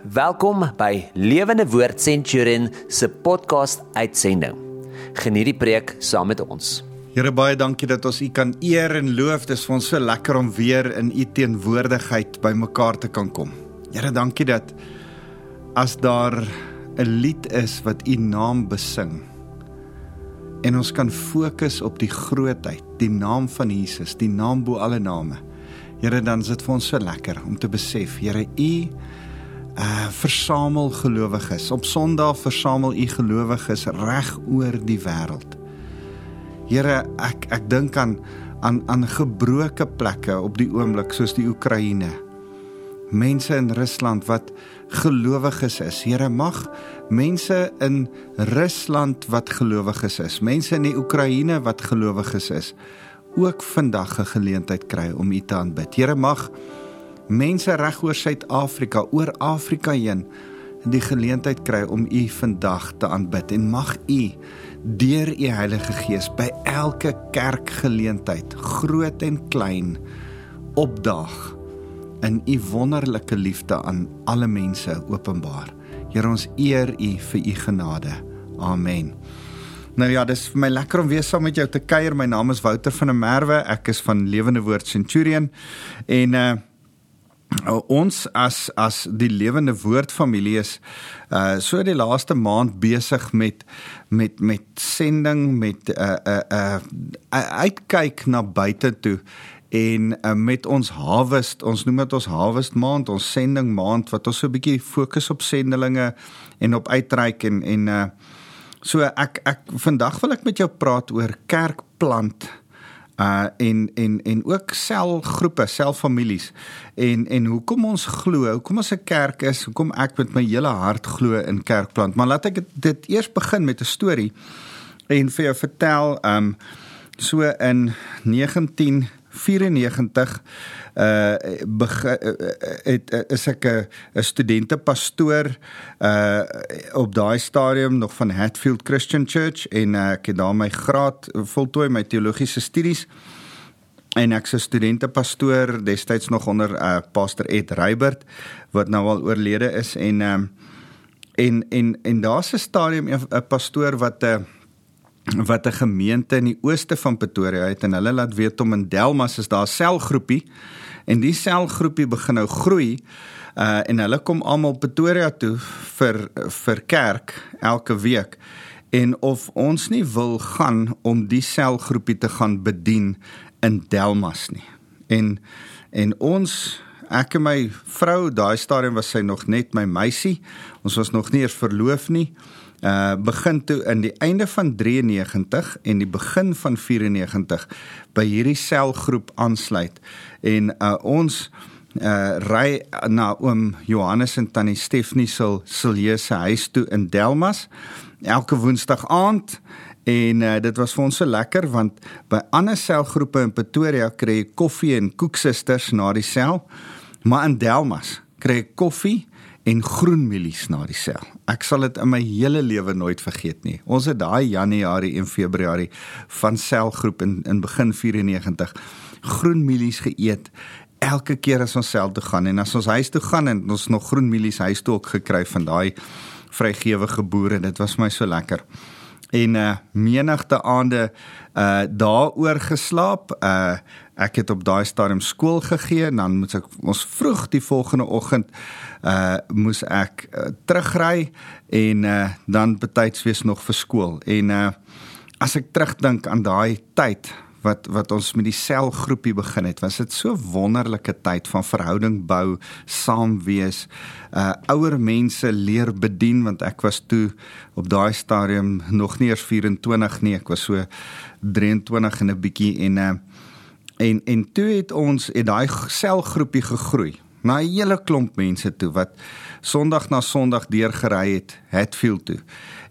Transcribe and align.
Welkom 0.00 0.62
by 0.80 1.10
Lewende 1.12 1.66
Woord 1.68 2.00
Centurion 2.00 2.70
se 2.88 3.04
podcast 3.04 3.82
uitsending. 3.92 4.56
Geniet 5.20 5.50
die 5.50 5.54
preek 5.60 5.92
saam 6.00 6.30
met 6.32 6.40
ons. 6.40 6.78
Here 7.12 7.28
baie 7.36 7.52
dankie 7.60 7.84
dat 7.90 8.08
ons 8.08 8.22
U 8.24 8.30
kan 8.32 8.54
eer 8.64 8.96
en 8.96 9.10
loof. 9.12 9.44
Dit 9.44 9.58
is 9.58 9.66
vir 9.68 9.74
ons 9.76 9.90
so 9.92 10.00
lekker 10.00 10.38
om 10.40 10.48
weer 10.56 10.88
in 10.96 11.10
U 11.12 11.26
teenwoordigheid 11.36 12.40
bymekaar 12.40 12.96
te 13.02 13.12
kan 13.12 13.28
kom. 13.28 13.52
Here 13.92 14.08
dankie 14.08 14.48
dat 14.48 14.72
as 15.76 15.98
daar 16.00 16.48
'n 16.96 17.20
lied 17.20 17.52
is 17.52 17.82
wat 17.84 18.00
U 18.08 18.16
naam 18.16 18.68
besing 18.68 19.20
en 20.64 20.76
ons 20.76 20.92
kan 20.92 21.10
fokus 21.10 21.82
op 21.82 21.98
die 21.98 22.10
grootheid, 22.10 22.82
die 22.98 23.10
naam 23.10 23.48
van 23.48 23.70
Jesus, 23.70 24.16
die 24.16 24.28
naam 24.28 24.64
bo 24.64 24.76
alle 24.76 24.98
name. 24.98 25.36
Here 26.00 26.22
dan 26.22 26.40
is 26.40 26.48
dit 26.48 26.62
vir 26.62 26.74
ons 26.74 26.88
so 26.88 26.98
lekker 26.98 27.36
om 27.44 27.58
te 27.58 27.68
besef, 27.68 28.18
Here 28.18 28.46
U 28.56 28.88
uh 29.80 30.08
versamel 30.12 30.90
gelowiges. 30.90 31.70
Op 31.70 31.84
Sondag 31.84 32.38
versamel 32.38 32.94
u 32.94 33.06
gelowiges 33.06 33.86
reg 33.86 34.38
oor 34.48 34.76
die 34.84 34.98
wêreld. 35.00 35.56
Here, 36.68 37.04
ek 37.16 37.48
ek 37.50 37.70
dink 37.70 37.96
aan 37.96 38.18
aan 38.60 38.82
aan 38.92 39.06
gebroke 39.08 39.86
plekke 39.86 40.36
op 40.36 40.58
die 40.60 40.68
oomblik 40.68 41.14
soos 41.16 41.32
die 41.32 41.48
Oekraïne. 41.48 42.10
Mense 43.10 43.56
in 43.56 43.70
Rusland 43.74 44.26
wat 44.28 44.52
gelowiges 45.00 45.80
is. 45.80 46.02
Here, 46.04 46.28
mag 46.28 46.60
mense 47.08 47.72
in 47.80 48.04
Rusland 48.52 49.26
wat 49.32 49.50
gelowiges 49.50 50.20
is, 50.20 50.40
mense 50.44 50.76
in 50.76 50.84
die 50.90 50.96
Oekraïne 50.96 51.62
wat 51.64 51.80
gelowiges 51.88 52.50
is, 52.50 52.74
ook 53.36 53.62
vandag 53.62 54.18
'n 54.20 54.28
geleentheid 54.36 54.86
kry 54.86 55.10
om 55.10 55.32
U 55.32 55.40
te 55.40 55.54
aanbid. 55.54 55.94
Here, 55.94 56.14
mag 56.14 56.50
mense 57.30 57.74
reg 57.78 58.02
oor 58.02 58.16
Suid-Afrika, 58.16 59.06
oor 59.14 59.32
Afrika 59.38 59.94
heen 59.96 60.26
die 60.88 61.00
geleentheid 61.04 61.60
kry 61.66 61.82
om 61.92 62.06
U 62.08 62.22
vandag 62.32 62.90
te 63.00 63.08
aanbid 63.08 63.52
en 63.52 63.68
mag 63.72 63.94
U 64.08 64.20
deur 64.80 65.28
U 65.28 65.48
Heilige 65.52 65.92
Gees 66.06 66.30
by 66.38 66.48
elke 66.68 67.12
kerkgeleentheid, 67.34 68.54
groot 68.56 69.22
en 69.22 69.36
klein, 69.52 69.98
opdaag 70.80 71.36
in 72.24 72.40
U 72.48 72.56
wonderlike 72.70 73.36
liefde 73.36 73.76
aan 73.84 74.06
alle 74.24 74.48
mense 74.48 74.96
openbaar. 75.08 75.68
Here 76.14 76.28
ons 76.28 76.48
eer 76.56 76.94
U 76.96 77.12
vir 77.30 77.44
U 77.44 77.54
genade. 77.66 78.16
Amen. 78.60 79.14
Nou 80.00 80.08
ja, 80.08 80.24
dis 80.24 80.46
vir 80.48 80.64
my 80.64 80.70
lekker 80.72 81.02
om 81.02 81.08
weer 81.10 81.24
saam 81.26 81.44
met 81.44 81.58
jou 81.58 81.66
te 81.68 81.80
kuier. 81.82 82.14
My 82.16 82.24
naam 82.30 82.52
is 82.54 82.62
Wouter 82.64 82.94
van 82.94 83.10
der 83.10 83.18
Merwe. 83.18 83.60
Ek 83.68 83.90
is 83.92 84.00
van 84.04 84.22
Lewende 84.30 84.62
Woord 84.64 84.88
Centurion 84.88 85.50
en 86.08 86.36
uh 86.40 86.50
ons 87.90 88.26
as 88.32 88.70
as 88.78 89.04
die 89.10 89.30
lewende 89.30 89.74
woord 89.82 90.12
familie 90.12 90.58
is 90.60 90.78
uh 91.34 91.58
so 91.58 91.82
die 91.82 91.96
laaste 91.96 92.34
maand 92.34 92.78
besig 92.80 93.32
met 93.32 93.64
met 94.08 94.40
met 94.40 94.62
sending 94.74 95.58
met 95.58 95.88
'n 95.88 95.98
uh, 95.98 96.16
'n 96.24 96.42
uh, 96.52 96.78
'n 96.78 97.14
uh, 97.34 97.48
uitkyk 97.66 98.26
na 98.26 98.42
buite 98.42 99.00
toe 99.00 99.18
en 99.68 100.18
uh, 100.22 100.32
met 100.34 100.66
ons 100.66 100.90
harvest 100.90 101.62
ons 101.62 101.84
noem 101.84 101.96
dit 101.96 102.12
ons 102.12 102.26
harvest 102.26 102.74
maand 102.74 103.08
ons 103.08 103.32
sending 103.32 103.74
maand 103.74 104.10
wat 104.10 104.26
ons 104.26 104.38
so 104.38 104.46
'n 104.46 104.52
bietjie 104.52 104.80
fokus 104.80 105.30
op 105.30 105.42
sendelinge 105.42 106.14
en 106.58 106.74
op 106.74 106.88
uitreik 106.88 107.44
en 107.44 107.62
en 107.62 107.88
uh 107.88 108.06
so 108.82 109.04
ek 109.04 109.40
ek 109.44 109.60
vandag 109.76 110.20
wil 110.20 110.32
ek 110.32 110.44
met 110.44 110.56
jou 110.56 110.68
praat 110.68 111.10
oor 111.12 111.36
kerkplant 111.46 112.48
uh 113.20 113.46
en 113.56 113.90
en 113.94 114.22
en 114.22 114.44
ook 114.44 114.72
selgroepe, 114.72 115.66
selfamilies. 115.66 116.52
En 116.94 117.26
en 117.28 117.44
hoekom 117.44 117.84
ons 117.84 118.06
glo, 118.06 118.52
hoekom 118.52 118.76
ons 118.76 118.92
'n 118.92 119.04
kerk 119.04 119.42
is, 119.42 119.64
hoekom 119.64 119.92
ek 119.92 120.16
met 120.16 120.32
my 120.34 120.44
hele 120.44 120.68
hart 120.68 121.06
glo 121.06 121.38
in 121.38 121.62
kerkplant. 121.62 122.14
Maar 122.14 122.26
laat 122.26 122.44
ek 122.44 122.60
dit 122.72 123.06
eers 123.08 123.32
begin 123.32 123.64
met 123.64 123.80
'n 123.80 123.84
storie 123.84 124.32
en 125.06 125.30
vir 125.30 125.44
jou 125.44 125.54
vertel 125.54 126.18
um 126.24 126.56
so 127.16 127.42
in 127.42 127.92
1994 129.30 130.42
uh 130.94 131.34
begin 131.66 132.18
uh, 132.22 132.48
het 132.82 133.12
uh, 133.14 133.20
is 133.28 133.46
ek 133.46 133.64
'n 133.64 134.22
studente 134.22 134.76
pastoor 134.76 135.46
uh 135.98 136.42
op 136.92 137.14
daai 137.14 137.38
stadium 137.38 137.98
nog 137.98 138.14
van 138.14 138.30
Hatfield 138.30 138.80
Christian 138.84 139.28
Church 139.28 139.66
en 139.68 139.94
uh, 139.94 140.10
ek 140.10 140.26
het 140.26 140.36
daar 140.36 140.56
my 140.56 140.68
graad 140.68 141.28
voltooi 141.32 141.88
my 141.88 142.02
teologiese 142.02 142.60
studies. 142.60 143.06
En 144.18 144.32
ek's 144.32 144.52
'n 144.52 144.58
studente 144.58 145.08
pastoor 145.08 145.84
destyds 145.84 146.28
nog 146.28 146.46
onder 146.46 146.70
uh 146.70 146.98
pastor 147.12 147.46
Ed 147.46 147.70
Reibert 147.70 148.24
wat 148.70 148.88
nou 148.88 149.06
al 149.06 149.22
oorlede 149.22 149.70
is. 149.72 149.96
En 149.96 150.20
um 150.20 150.50
en 151.34 151.68
en 151.68 151.98
en 152.02 152.20
daar's 152.20 152.52
'n 152.52 152.58
stadium 152.58 153.08
'n 153.08 153.46
pastoor 153.48 153.96
wat 153.96 154.22
'n 154.22 154.26
uh, 154.26 154.59
wat 155.24 155.66
'n 155.66 155.72
gemeente 155.72 156.36
in 156.36 156.44
die 156.44 156.58
ooste 156.60 156.96
van 156.96 157.16
Pretoria 157.16 157.64
het 157.68 157.82
en 157.82 157.92
hulle 157.92 158.12
laat 158.12 158.34
weet 158.34 158.60
om 158.60 158.72
in 158.72 158.88
Delmas 158.88 159.38
is 159.38 159.48
daar 159.48 159.62
'n 159.62 159.66
selgroepie 159.66 160.44
en 161.04 161.20
die 161.20 161.34
selgroepie 161.34 162.06
begin 162.06 162.34
nou 162.34 162.46
groei 162.46 162.98
uh 163.56 163.80
en 163.88 163.98
hulle 163.98 164.18
kom 164.18 164.42
almal 164.42 164.78
Pretoria 164.78 165.30
toe 165.30 165.56
vir 165.98 166.30
vir 166.48 166.80
kerk 166.86 167.34
elke 167.60 167.96
week 167.96 168.38
en 168.90 169.14
of 169.22 169.48
ons 169.54 169.88
nie 169.88 170.04
wil 170.04 170.38
gaan 170.38 170.94
om 171.02 171.26
die 171.30 171.42
selgroepie 171.42 172.18
te 172.18 172.28
gaan 172.28 172.62
bedien 172.62 173.16
in 173.60 173.84
Delmas 173.88 174.48
nie. 174.50 174.66
En 175.06 175.38
en 175.90 176.14
ons 176.20 176.82
ek 177.10 177.34
en 177.38 177.42
my 177.42 177.56
vrou 177.98 178.30
daai 178.30 178.56
stadium 178.60 178.94
was 178.98 179.10
sy 179.10 179.22
nog 179.26 179.48
net 179.50 179.74
my 179.74 179.82
meisie. 179.84 180.38
Ons 180.86 180.98
was 181.00 181.10
nog 181.10 181.32
nie 181.34 181.42
eers 181.42 181.56
verloof 181.58 182.08
nie. 182.08 182.30
Uh 182.80 183.16
begin 183.20 183.58
toe 183.66 183.82
in 183.90 184.04
die 184.06 184.12
einde 184.24 184.46
van 184.48 184.72
93 184.78 185.74
en 185.82 185.98
die 186.00 186.08
begin 186.08 186.54
van 186.54 186.78
94 186.80 187.66
by 188.16 188.24
hierdie 188.24 188.56
selgroep 188.56 189.34
aansluit. 189.34 189.98
En 190.40 190.70
uh 190.78 190.94
ons 191.02 191.42
uh 191.98 192.38
ry 192.46 192.80
na 193.10 193.34
oom 193.42 193.74
Johannes 193.90 194.38
en 194.38 194.46
tannie 194.50 194.78
Stefanie 194.78 195.28
se 195.28 195.58
Siljeuse 195.64 196.34
huis 196.46 196.68
toe 196.70 196.86
in 196.94 197.08
Delmas 197.10 197.66
elke 198.22 198.56
woensdag 198.56 199.04
aand. 199.08 199.58
En 200.04 200.40
uh, 200.40 200.54
dit 200.62 200.76
was 200.76 200.94
vir 200.96 201.04
ons 201.04 201.18
so 201.20 201.26
lekker 201.28 201.66
want 201.74 202.00
by 202.32 202.40
ander 202.56 202.78
selgroepe 202.78 203.42
in 203.44 203.52
Pretoria 203.52 204.08
kry 204.10 204.40
jy 204.40 204.48
koffie 204.56 204.94
en 204.96 205.10
koeksisters 205.12 205.90
na 205.92 206.12
die 206.16 206.24
sel 206.24 206.62
maar 207.22 207.44
in 207.48 207.58
Delmas 207.58 208.20
kry 208.40 208.62
jy 208.62 208.68
koffie 208.74 209.18
en 209.68 209.82
groenmielies 209.84 210.68
na 210.72 210.82
die 210.88 210.96
sel. 210.96 211.20
Ek 211.50 211.64
sal 211.66 211.84
dit 211.84 211.98
in 212.00 212.08
my 212.10 212.20
hele 212.24 212.62
lewe 212.64 212.94
nooit 212.96 213.20
vergeet 213.20 213.60
nie. 213.66 213.78
Ons 213.84 214.08
het 214.08 214.18
daai 214.22 214.48
Januarie 214.48 215.12
en 215.20 215.28
Februarie 215.28 215.90
van 216.40 216.56
selgroep 216.56 217.22
in 217.26 217.40
in 217.48 217.60
begin 217.60 217.92
94 217.92 218.72
groenmielies 219.20 220.00
geëet 220.06 220.48
elke 221.00 221.36
keer 221.36 221.64
as 221.64 221.76
ons 221.76 221.90
sel 221.90 222.12
toe 222.12 222.24
gaan 222.24 222.48
en 222.48 222.60
as 222.60 222.74
ons 222.76 222.88
huis 222.88 223.10
toe 223.12 223.22
gaan 223.24 223.48
en 223.48 223.62
ons 223.70 223.88
nog 223.92 224.08
groenmielies 224.08 224.60
huis 224.64 224.82
toe 224.84 224.96
ook 224.98 225.12
gekry 225.16 225.44
van 225.48 225.64
daai 225.68 225.92
vrygewige 226.50 227.22
boere. 227.22 227.60
Dit 227.60 227.78
was 227.78 227.96
my 227.96 228.08
so 228.08 228.26
lekker. 228.26 228.64
En 229.30 229.54
uh 229.54 229.76
menigte 229.92 230.62
aande 230.62 231.12
uh 231.54 231.84
daaroor 231.88 232.60
geslaap. 232.60 233.36
Uh 233.40 233.78
ek 234.20 234.42
het 234.42 234.50
op 234.52 234.64
daai 234.64 234.84
stadium 234.84 235.20
skool 235.24 235.60
gegee 235.64 236.06
en 236.10 236.20
dan 236.20 236.38
moet 236.42 236.54
ek 236.60 236.68
ons 236.82 237.02
vroeg 237.16 237.46
die 237.54 237.62
volgende 237.64 238.06
oggend 238.06 238.50
uh 239.00 239.38
moes 239.56 239.82
ek 239.88 240.26
uh, 240.30 240.50
terugry 240.68 241.30
en 241.72 242.04
uh 242.04 242.24
dan 242.46 242.76
betyds 242.78 243.24
wees 243.24 243.42
nog 243.48 243.62
vir 243.64 243.76
skool. 243.76 244.18
En 244.26 244.50
uh 244.50 244.66
as 245.40 245.56
ek 245.56 245.72
terugdink 245.72 246.26
aan 246.28 246.44
daai 246.44 246.76
tyd 246.94 247.32
wat 247.64 247.88
wat 247.92 248.12
ons 248.12 248.32
met 248.36 248.46
die 248.48 248.56
selgroepie 248.56 249.34
begin 249.36 249.68
het, 249.68 249.82
was 249.84 249.98
dit 250.00 250.12
so 250.12 250.34
wonderlike 250.52 251.12
tyd 251.24 251.48
van 251.48 251.64
verhouding 251.64 252.20
bou, 252.28 252.56
saam 252.88 253.38
wees, 253.44 253.86
uh 254.32 254.52
ouer 254.72 254.96
mense 255.00 255.52
leer 255.52 255.92
bedien 255.92 256.44
want 256.46 256.64
ek 256.64 256.84
was 256.86 257.00
toe 257.00 257.28
op 257.76 257.88
daai 257.90 258.12
stadium 258.16 258.78
nog 258.90 259.18
nie 259.20 259.30
eers 259.32 259.44
24 259.44 260.20
nie, 260.24 260.36
ek 260.40 260.52
was 260.52 260.64
so 260.68 260.86
23 261.40 262.20
en 262.20 262.30
'n 262.30 262.40
bietjie 262.40 262.74
en 262.86 262.98
uh 262.98 263.12
en 264.00 264.20
en 264.24 264.44
toe 264.52 264.68
het 264.78 264.92
ons 264.96 265.28
het 265.34 265.46
daai 265.46 265.68
selgroepie 265.88 266.64
gegroei 266.64 267.18
na 267.42 267.60
'n 267.60 267.68
hele 267.68 267.96
klomp 268.04 268.36
mense 268.36 268.76
toe 268.76 268.90
wat 268.92 269.10
Sondag 269.60 270.08
na 270.08 270.20
Sondag 270.20 270.66
deurgery 270.66 271.34
het 271.34 271.58
Hatfield 271.68 272.24
toe. 272.24 272.38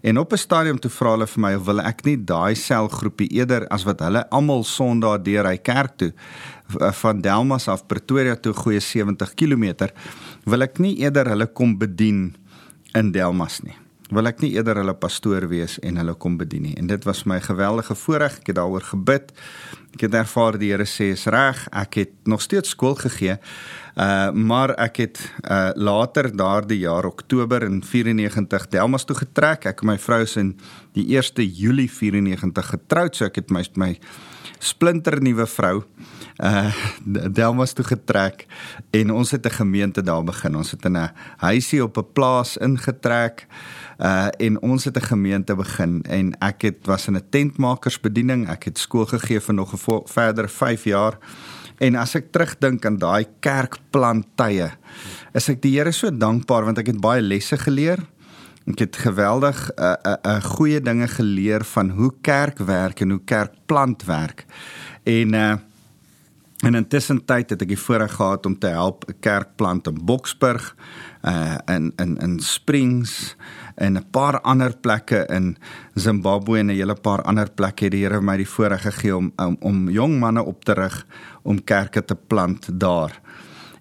En 0.02 0.18
op 0.18 0.32
'n 0.32 0.36
stadium 0.36 0.78
toe 0.78 0.90
vra 0.90 1.10
hulle 1.10 1.26
vir 1.26 1.40
my 1.40 1.54
of 1.54 1.64
wil 1.64 1.80
ek 1.80 2.04
nie 2.04 2.24
daai 2.24 2.54
selgroepie 2.54 3.28
eerder 3.28 3.66
as 3.68 3.84
wat 3.84 4.00
hulle 4.00 4.30
almal 4.30 4.64
Sondag 4.64 5.22
deur 5.22 5.46
hy 5.46 5.56
kerk 5.56 5.96
toe 5.96 6.12
van 6.92 7.20
Delmas 7.20 7.68
af 7.68 7.86
Pretoria 7.86 8.36
toe 8.36 8.52
goeie 8.52 8.80
70 8.80 9.34
km 9.34 9.88
wil 10.44 10.62
ek 10.62 10.78
nie 10.78 10.98
eerder 10.98 11.28
hulle 11.28 11.46
kom 11.46 11.78
bedien 11.78 12.36
in 12.94 13.12
Delmas 13.12 13.60
nie 13.62 13.89
wil 14.10 14.26
ek 14.26 14.40
nie 14.42 14.52
eerder 14.56 14.80
hulle 14.82 14.94
pastoor 14.94 15.48
wees 15.50 15.78
en 15.86 16.00
hulle 16.00 16.14
kom 16.14 16.36
bedien 16.40 16.68
nie. 16.68 16.76
En 16.78 16.90
dit 16.90 17.04
was 17.04 17.24
my 17.24 17.40
geweldige 17.40 17.94
voorreg. 17.94 18.40
Ek 18.40 18.52
het 18.52 18.58
daaroor 18.58 18.86
gebid 18.92 19.34
Ek 19.90 20.04
het 20.06 20.14
ervaar 20.14 20.54
die 20.58 20.70
Here 20.70 20.86
sê 20.86 21.10
is 21.16 21.26
reg. 21.30 21.64
Ek 21.74 21.98
het 21.98 22.12
nog 22.30 22.42
steeds 22.44 22.74
skool 22.76 22.94
gegee. 22.98 23.38
Uh 23.98 24.30
maar 24.30 24.70
ek 24.78 25.00
het 25.02 25.18
uh 25.42 25.72
later 25.74 26.30
daardie 26.30 26.78
jaar 26.84 27.08
Oktober 27.08 27.66
in 27.66 27.82
94 27.82 28.68
Delmas 28.70 29.04
toe 29.04 29.16
getrek. 29.18 29.66
Ek 29.66 29.82
en 29.82 29.90
my 29.90 29.98
vrou 29.98 30.22
is 30.22 30.36
in 30.36 30.54
die 30.92 31.06
1 31.16 31.44
Julie 31.44 31.90
94 31.90 32.66
getroud, 32.66 33.16
so 33.16 33.24
ek 33.24 33.36
het 33.36 33.50
my 33.50 33.64
my 33.76 33.98
splinter 34.60 35.20
nuwe 35.22 35.46
vrou 35.48 35.80
uh 36.40 36.72
Delmas 37.04 37.72
toe 37.76 37.84
getrek 37.84 38.46
en 38.96 39.10
ons 39.12 39.30
het 39.30 39.46
'n 39.46 39.56
gemeente 39.60 40.02
daar 40.02 40.24
begin. 40.24 40.56
Ons 40.56 40.70
het 40.70 40.84
in 40.84 40.96
'n 40.96 41.10
huisie 41.36 41.82
op 41.82 41.98
'n 41.98 42.12
plaas 42.12 42.56
ingetrek 42.56 43.46
uh 43.98 44.28
en 44.38 44.60
ons 44.62 44.84
het 44.84 44.96
'n 44.96 45.06
gemeente 45.12 45.54
begin 45.54 46.02
en 46.02 46.34
ek 46.40 46.62
het 46.62 46.86
was 46.86 47.08
in 47.08 47.16
'n 47.16 47.28
tentmakersbediening. 47.30 48.48
Ek 48.48 48.64
het 48.64 48.78
skool 48.78 49.06
gegee 49.06 49.40
vir 49.40 49.54
nog 49.54 49.72
'n 49.74 50.02
verder 50.06 50.48
5 50.48 50.84
jaar. 50.84 51.18
En 51.78 51.96
as 51.96 52.14
ek 52.14 52.32
terugdink 52.32 52.84
aan 52.84 52.98
daai 52.98 53.26
kerkplantye, 53.40 54.70
is 55.34 55.48
ek 55.48 55.62
die 55.62 55.78
Here 55.78 55.92
so 55.92 56.10
dankbaar 56.10 56.64
want 56.64 56.78
ek 56.78 56.86
het 56.86 57.00
baie 57.00 57.22
lesse 57.22 57.56
geleer. 57.56 57.98
Ek 58.70 58.78
het 58.78 58.96
geweldig 58.96 59.70
'n 59.70 59.82
uh, 59.82 59.94
'n 60.02 60.08
uh, 60.08 60.36
uh, 60.36 60.42
goeie 60.42 60.80
dinge 60.80 61.08
geleer 61.08 61.64
van 61.64 61.90
hoe 61.90 62.12
kerk 62.20 62.58
werk 62.58 63.00
en 63.00 63.10
hoe 63.10 63.24
kerkplant 63.24 64.04
werk. 64.04 64.46
En 65.04 65.34
uh 65.34 65.54
En 66.60 66.74
intussen 66.74 67.22
tyd 67.24 67.54
het 67.54 67.62
ek 67.64 67.70
voorreg 67.80 68.12
gehad 68.18 68.46
om 68.46 68.58
te 68.58 68.68
help 68.68 69.04
'n 69.08 69.16
kerk 69.20 69.56
plant 69.56 69.86
in 69.86 70.04
Boksburg, 70.04 70.76
uh 71.24 71.56
in 71.66 71.92
in 71.96 72.16
in 72.16 72.40
Springs 72.40 73.36
en 73.76 73.96
'n 73.96 74.10
paar 74.10 74.40
ander 74.40 74.76
plekke 74.76 75.26
in 75.26 75.56
Zimbabwe 75.94 76.58
en 76.58 76.66
'n 76.66 76.76
hele 76.76 76.94
paar 76.94 77.22
ander 77.22 77.50
plekke 77.50 77.84
het 77.84 77.92
die 77.92 78.04
Here 78.04 78.20
my 78.20 78.36
die 78.36 78.48
voorreg 78.48 78.82
gegee 78.82 79.16
om 79.16 79.32
om, 79.36 79.56
om 79.60 79.88
jong 79.88 80.18
manne 80.18 80.42
op 80.42 80.64
te 80.64 80.72
rig 80.72 81.06
om 81.42 81.64
kerke 81.64 82.04
te 82.04 82.14
plant 82.14 82.68
daar. 82.80 83.20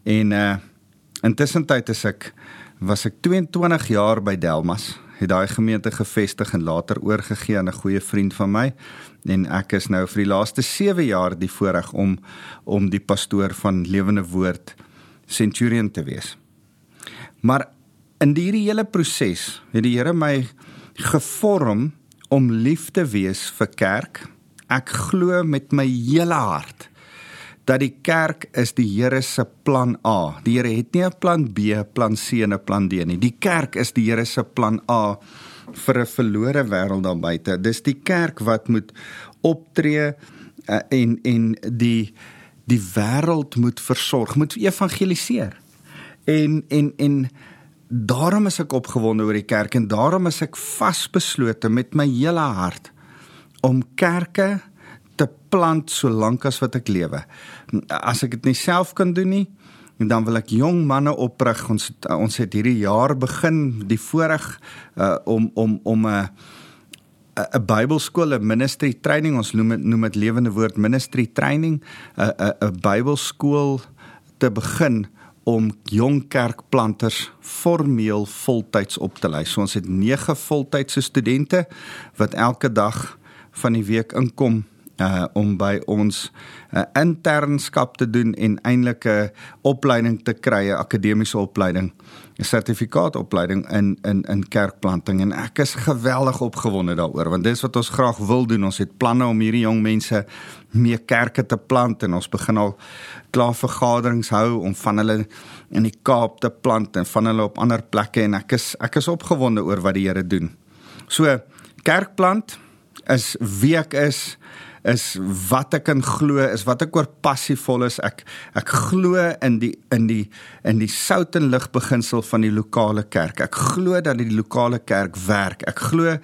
En 0.03 0.31
uh 0.31 0.55
intussen 1.21 1.65
tyd 1.65 1.89
is 1.89 2.05
ek 2.05 2.33
was 2.79 3.03
ek 3.03 3.17
22 3.27 3.89
jaar 3.91 4.21
by 4.23 4.37
Delmas 4.39 4.93
het 5.19 5.27
daai 5.33 5.49
gemeente 5.51 5.91
gevestig 5.91 6.53
en 6.55 6.63
later 6.63 7.01
oorgegee 7.03 7.57
aan 7.59 7.67
'n 7.67 7.75
goeie 7.75 7.99
vriend 7.99 8.33
van 8.33 8.51
my 8.51 8.73
en 9.27 9.45
ek 9.45 9.73
is 9.73 9.89
nou 9.89 10.07
vir 10.07 10.23
die 10.23 10.31
laaste 10.31 10.61
7 10.61 11.05
jaar 11.05 11.35
die 11.35 11.51
voorreg 11.51 11.91
om 11.93 12.17
om 12.63 12.89
die 12.89 12.99
pastoor 12.99 13.53
van 13.53 13.83
Lewende 13.83 14.23
Woord 14.23 14.75
Centurion 15.25 15.91
te 15.91 16.03
wees. 16.03 16.37
Maar 17.41 17.67
in 18.19 18.35
hierdie 18.35 18.67
hele 18.67 18.85
proses 18.85 19.61
het 19.71 19.83
die 19.83 19.97
Here 19.97 20.13
my 20.13 20.47
gevorm 20.93 21.91
om 22.29 22.51
lief 22.51 22.91
te 22.91 23.05
wees 23.05 23.49
vir 23.49 23.67
kerk. 23.67 24.27
Ek 24.69 24.89
glo 24.89 25.43
met 25.43 25.71
my 25.71 25.85
hele 25.85 26.33
hart 26.33 26.88
dat 27.69 27.83
die 27.83 27.93
kerk 28.01 28.47
is 28.57 28.73
die 28.77 28.87
Here 28.87 29.21
se 29.21 29.45
plan 29.63 29.93
A. 30.07 30.39
Die 30.45 30.57
Here 30.57 30.71
het 30.73 30.93
nie 30.93 31.05
'n 31.05 31.19
plan 31.19 31.53
B, 31.53 31.59
plan 31.93 32.15
C 32.15 32.41
en 32.43 32.53
'n 32.53 32.63
plan 32.65 32.89
D 32.89 33.05
nie. 33.05 33.17
Die 33.17 33.35
kerk 33.39 33.75
is 33.75 33.91
die 33.93 34.09
Here 34.09 34.25
se 34.25 34.43
plan 34.43 34.81
A 34.89 35.17
vir 35.71 35.99
'n 35.99 36.05
verlore 36.05 36.63
wêreld 36.63 37.03
daar 37.03 37.19
buite. 37.19 37.61
Dis 37.61 37.81
die 37.81 37.99
kerk 38.03 38.39
wat 38.39 38.67
moet 38.67 38.91
optree 39.41 40.13
uh, 40.67 40.79
en 40.89 41.19
en 41.23 41.55
die 41.71 42.13
die 42.65 42.81
wêreld 42.95 43.55
moet 43.55 43.79
versorg, 43.79 44.35
moet 44.35 44.55
evangeliseer. 44.55 45.57
En 46.25 46.63
en 46.69 46.93
en 46.97 47.29
daarom 47.87 48.45
is 48.45 48.59
ek 48.59 48.73
opgewonde 48.73 49.23
oor 49.23 49.33
die 49.33 49.49
kerk 49.49 49.75
en 49.75 49.87
daarom 49.87 50.27
is 50.27 50.41
ek 50.41 50.57
vasbeslote 50.57 51.69
met 51.69 51.95
my 51.95 52.05
hele 52.05 52.39
hart 52.39 52.91
om 53.61 53.81
kerke 53.95 54.59
plant 55.49 55.91
solank 55.91 56.45
as 56.45 56.59
wat 56.59 56.75
ek 56.75 56.87
lewe. 56.87 57.23
As 57.89 58.23
ek 58.23 58.37
dit 58.37 58.51
nie 58.51 58.57
self 58.57 58.93
kan 58.97 59.13
doen 59.13 59.29
nie, 59.29 59.47
dan 59.99 60.23
wil 60.23 60.39
ek 60.39 60.53
jong 60.55 60.85
manne 60.87 61.11
oprig. 61.11 61.65
Ons 61.69 61.91
ons 62.07 62.39
het 62.39 62.53
hierdie 62.55 62.79
jaar 62.85 63.15
begin 63.19 63.83
die 63.89 63.99
voorreg 63.99 64.45
uh, 64.95 65.17
om 65.25 65.51
om 65.55 65.79
om 65.83 66.07
'n 66.07 66.07
uh, 66.07 66.27
'n 67.39 67.65
Bybelskool, 67.65 68.35
'n 68.35 68.45
ministry 68.45 68.93
training, 68.93 69.37
ons 69.37 69.53
noem 69.53 69.69
dit 69.69 69.83
noem 69.83 70.01
dit 70.01 70.15
lewende 70.15 70.51
woord 70.51 70.77
ministry 70.77 71.27
training, 71.27 71.83
'n 72.17 72.31
'n 72.37 72.53
'n 72.61 72.79
Bybelskool 72.81 73.81
te 74.37 74.51
begin 74.51 75.07
om 75.43 75.71
jong 75.83 76.27
kerkplanters 76.27 77.31
formeel 77.39 78.25
voltyds 78.25 78.97
op 78.97 79.17
te 79.17 79.29
lei. 79.29 79.45
So 79.45 79.61
ons 79.61 79.73
het 79.73 79.87
9 79.87 80.35
voltydse 80.35 81.01
studente 81.01 81.67
wat 82.15 82.33
elke 82.33 82.71
dag 82.71 83.17
van 83.51 83.73
die 83.73 83.83
week 83.83 84.13
inkom 84.13 84.63
uh 84.99 85.25
om 85.33 85.57
by 85.57 85.79
ons 85.85 86.31
'n 86.71 86.77
uh, 86.77 86.83
internskap 87.01 87.97
te 87.97 88.09
doen 88.09 88.33
en 88.33 88.59
eintlik 88.61 89.05
'n 89.05 89.31
opleiding 89.61 90.23
te 90.23 90.33
kry, 90.33 90.69
'n 90.69 90.77
akademiese 90.77 91.37
opleiding, 91.37 91.93
'n 92.39 92.43
sertifikaatopleiding 92.43 93.69
in 93.71 93.97
in 94.03 94.21
in 94.23 94.47
kerkplanting 94.47 95.21
en 95.21 95.31
ek 95.31 95.59
is 95.59 95.73
geweldig 95.73 96.41
opgewonde 96.41 96.95
daaroor 96.95 97.29
want 97.29 97.43
dis 97.43 97.61
wat 97.61 97.75
ons 97.75 97.89
graag 97.89 98.17
wil 98.17 98.45
doen. 98.45 98.63
Ons 98.63 98.77
het 98.77 98.97
planne 98.97 99.25
om 99.25 99.39
hierdie 99.39 99.65
jong 99.65 99.81
mense 99.81 100.25
meer 100.71 100.99
kerke 100.99 101.45
te 101.45 101.57
plant 101.57 102.03
en 102.03 102.13
ons 102.13 102.29
begin 102.29 102.57
al 102.57 102.77
klaar 103.31 103.55
vergaderings 103.55 104.29
hou 104.29 104.61
om 104.61 104.75
van 104.75 104.97
hulle 104.97 105.27
in 105.69 105.83
die 105.83 105.97
Kaap 106.01 106.39
te 106.39 106.49
plant 106.49 106.95
en 106.95 107.05
van 107.05 107.25
hulle 107.25 107.43
op 107.43 107.57
ander 107.57 107.81
plekke 107.81 108.23
en 108.23 108.33
ek 108.33 108.51
is 108.51 108.75
ek 108.79 108.95
is 108.95 109.07
opgewonde 109.07 109.63
oor 109.63 109.81
wat 109.81 109.93
die 109.93 110.07
Here 110.07 110.23
doen. 110.23 110.55
So 111.07 111.39
kerkplant 111.83 112.57
is 113.09 113.35
wie 113.39 113.75
ek 113.77 113.93
is 113.93 114.37
is 114.89 115.15
wat 115.49 115.75
ek 115.77 115.91
in 115.93 116.03
glo 116.05 116.41
is 116.43 116.65
wat 116.67 116.83
ek 116.85 116.95
oor 116.97 117.07
passievol 117.25 117.85
is. 117.87 117.99
Ek 118.05 118.23
ek 118.59 118.73
glo 118.89 119.15
in 119.45 119.59
die 119.61 119.73
in 119.95 120.07
die 120.09 120.23
in 120.67 120.81
die 120.81 120.89
sout 120.91 121.37
en 121.39 121.49
lig 121.53 121.69
beginsel 121.75 122.23
van 122.25 122.45
die 122.45 122.53
lokale 122.53 123.05
kerk. 123.07 123.43
Ek 123.47 123.59
glo 123.73 123.99
dat 124.03 124.19
die 124.19 124.31
lokale 124.33 124.81
kerk 124.81 125.17
werk. 125.27 125.65
Ek 125.69 125.83
glo 125.91 126.17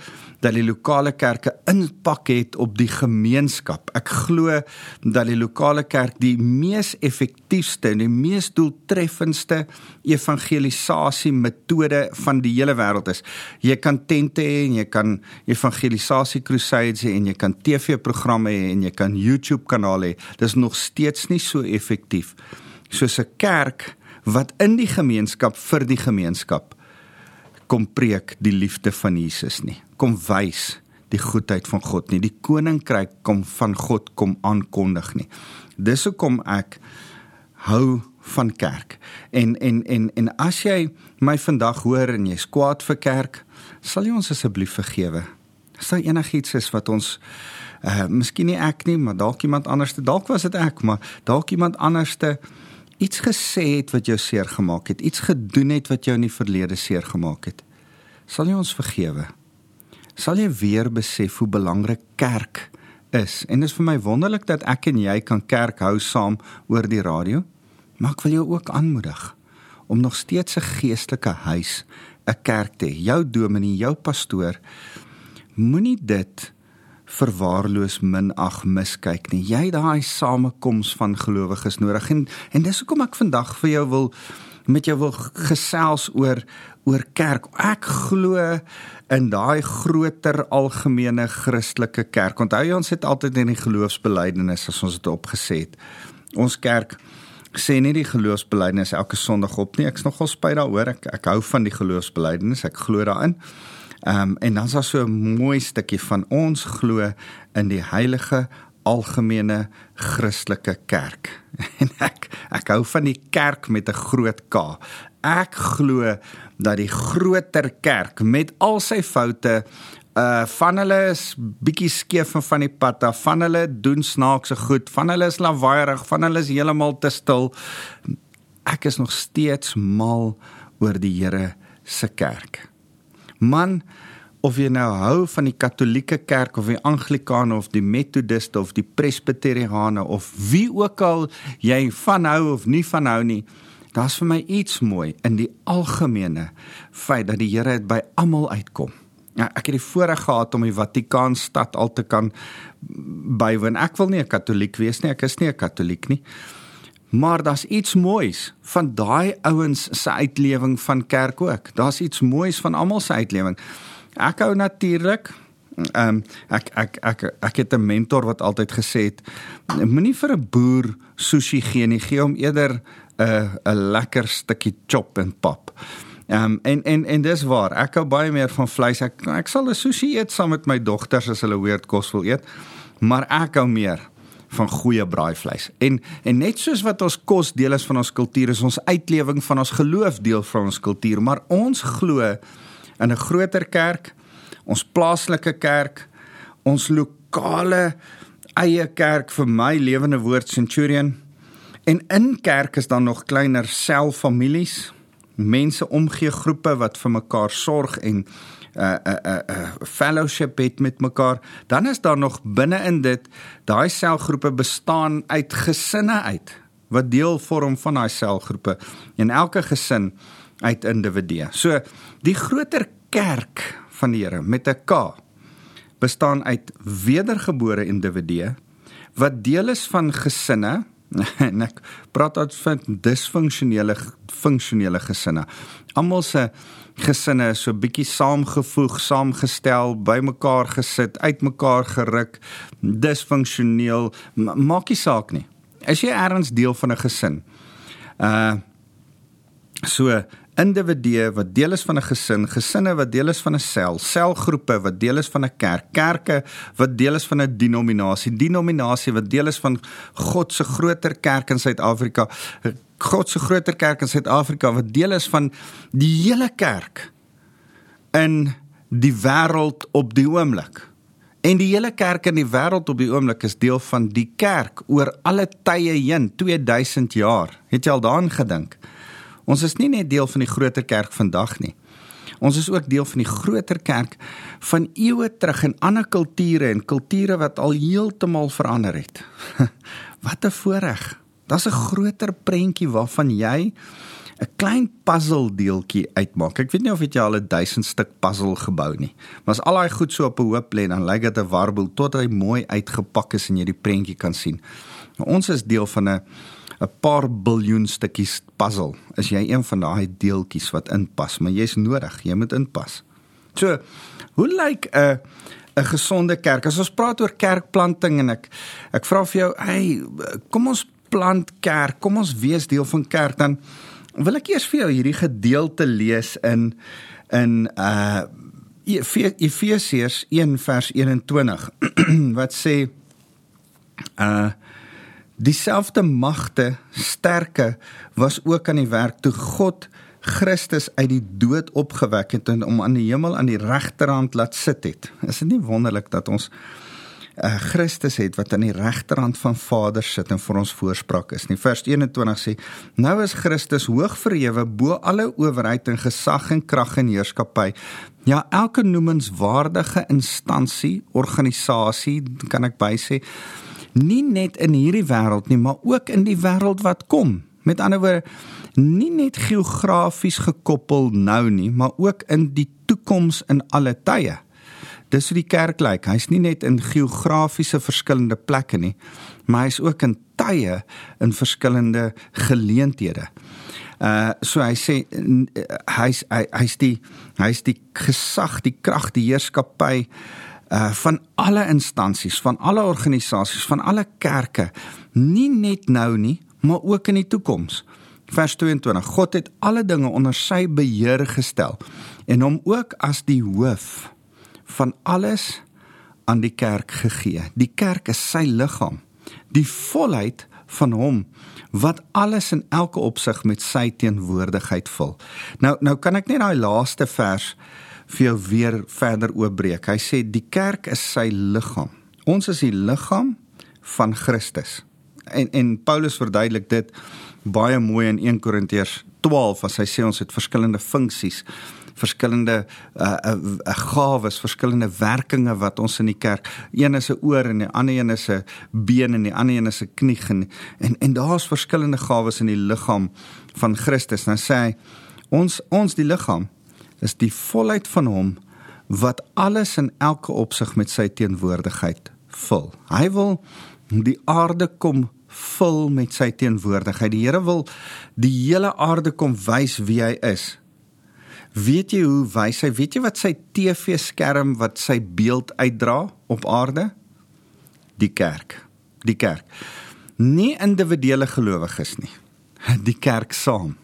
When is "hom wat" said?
410.91-412.01, 448.09-449.21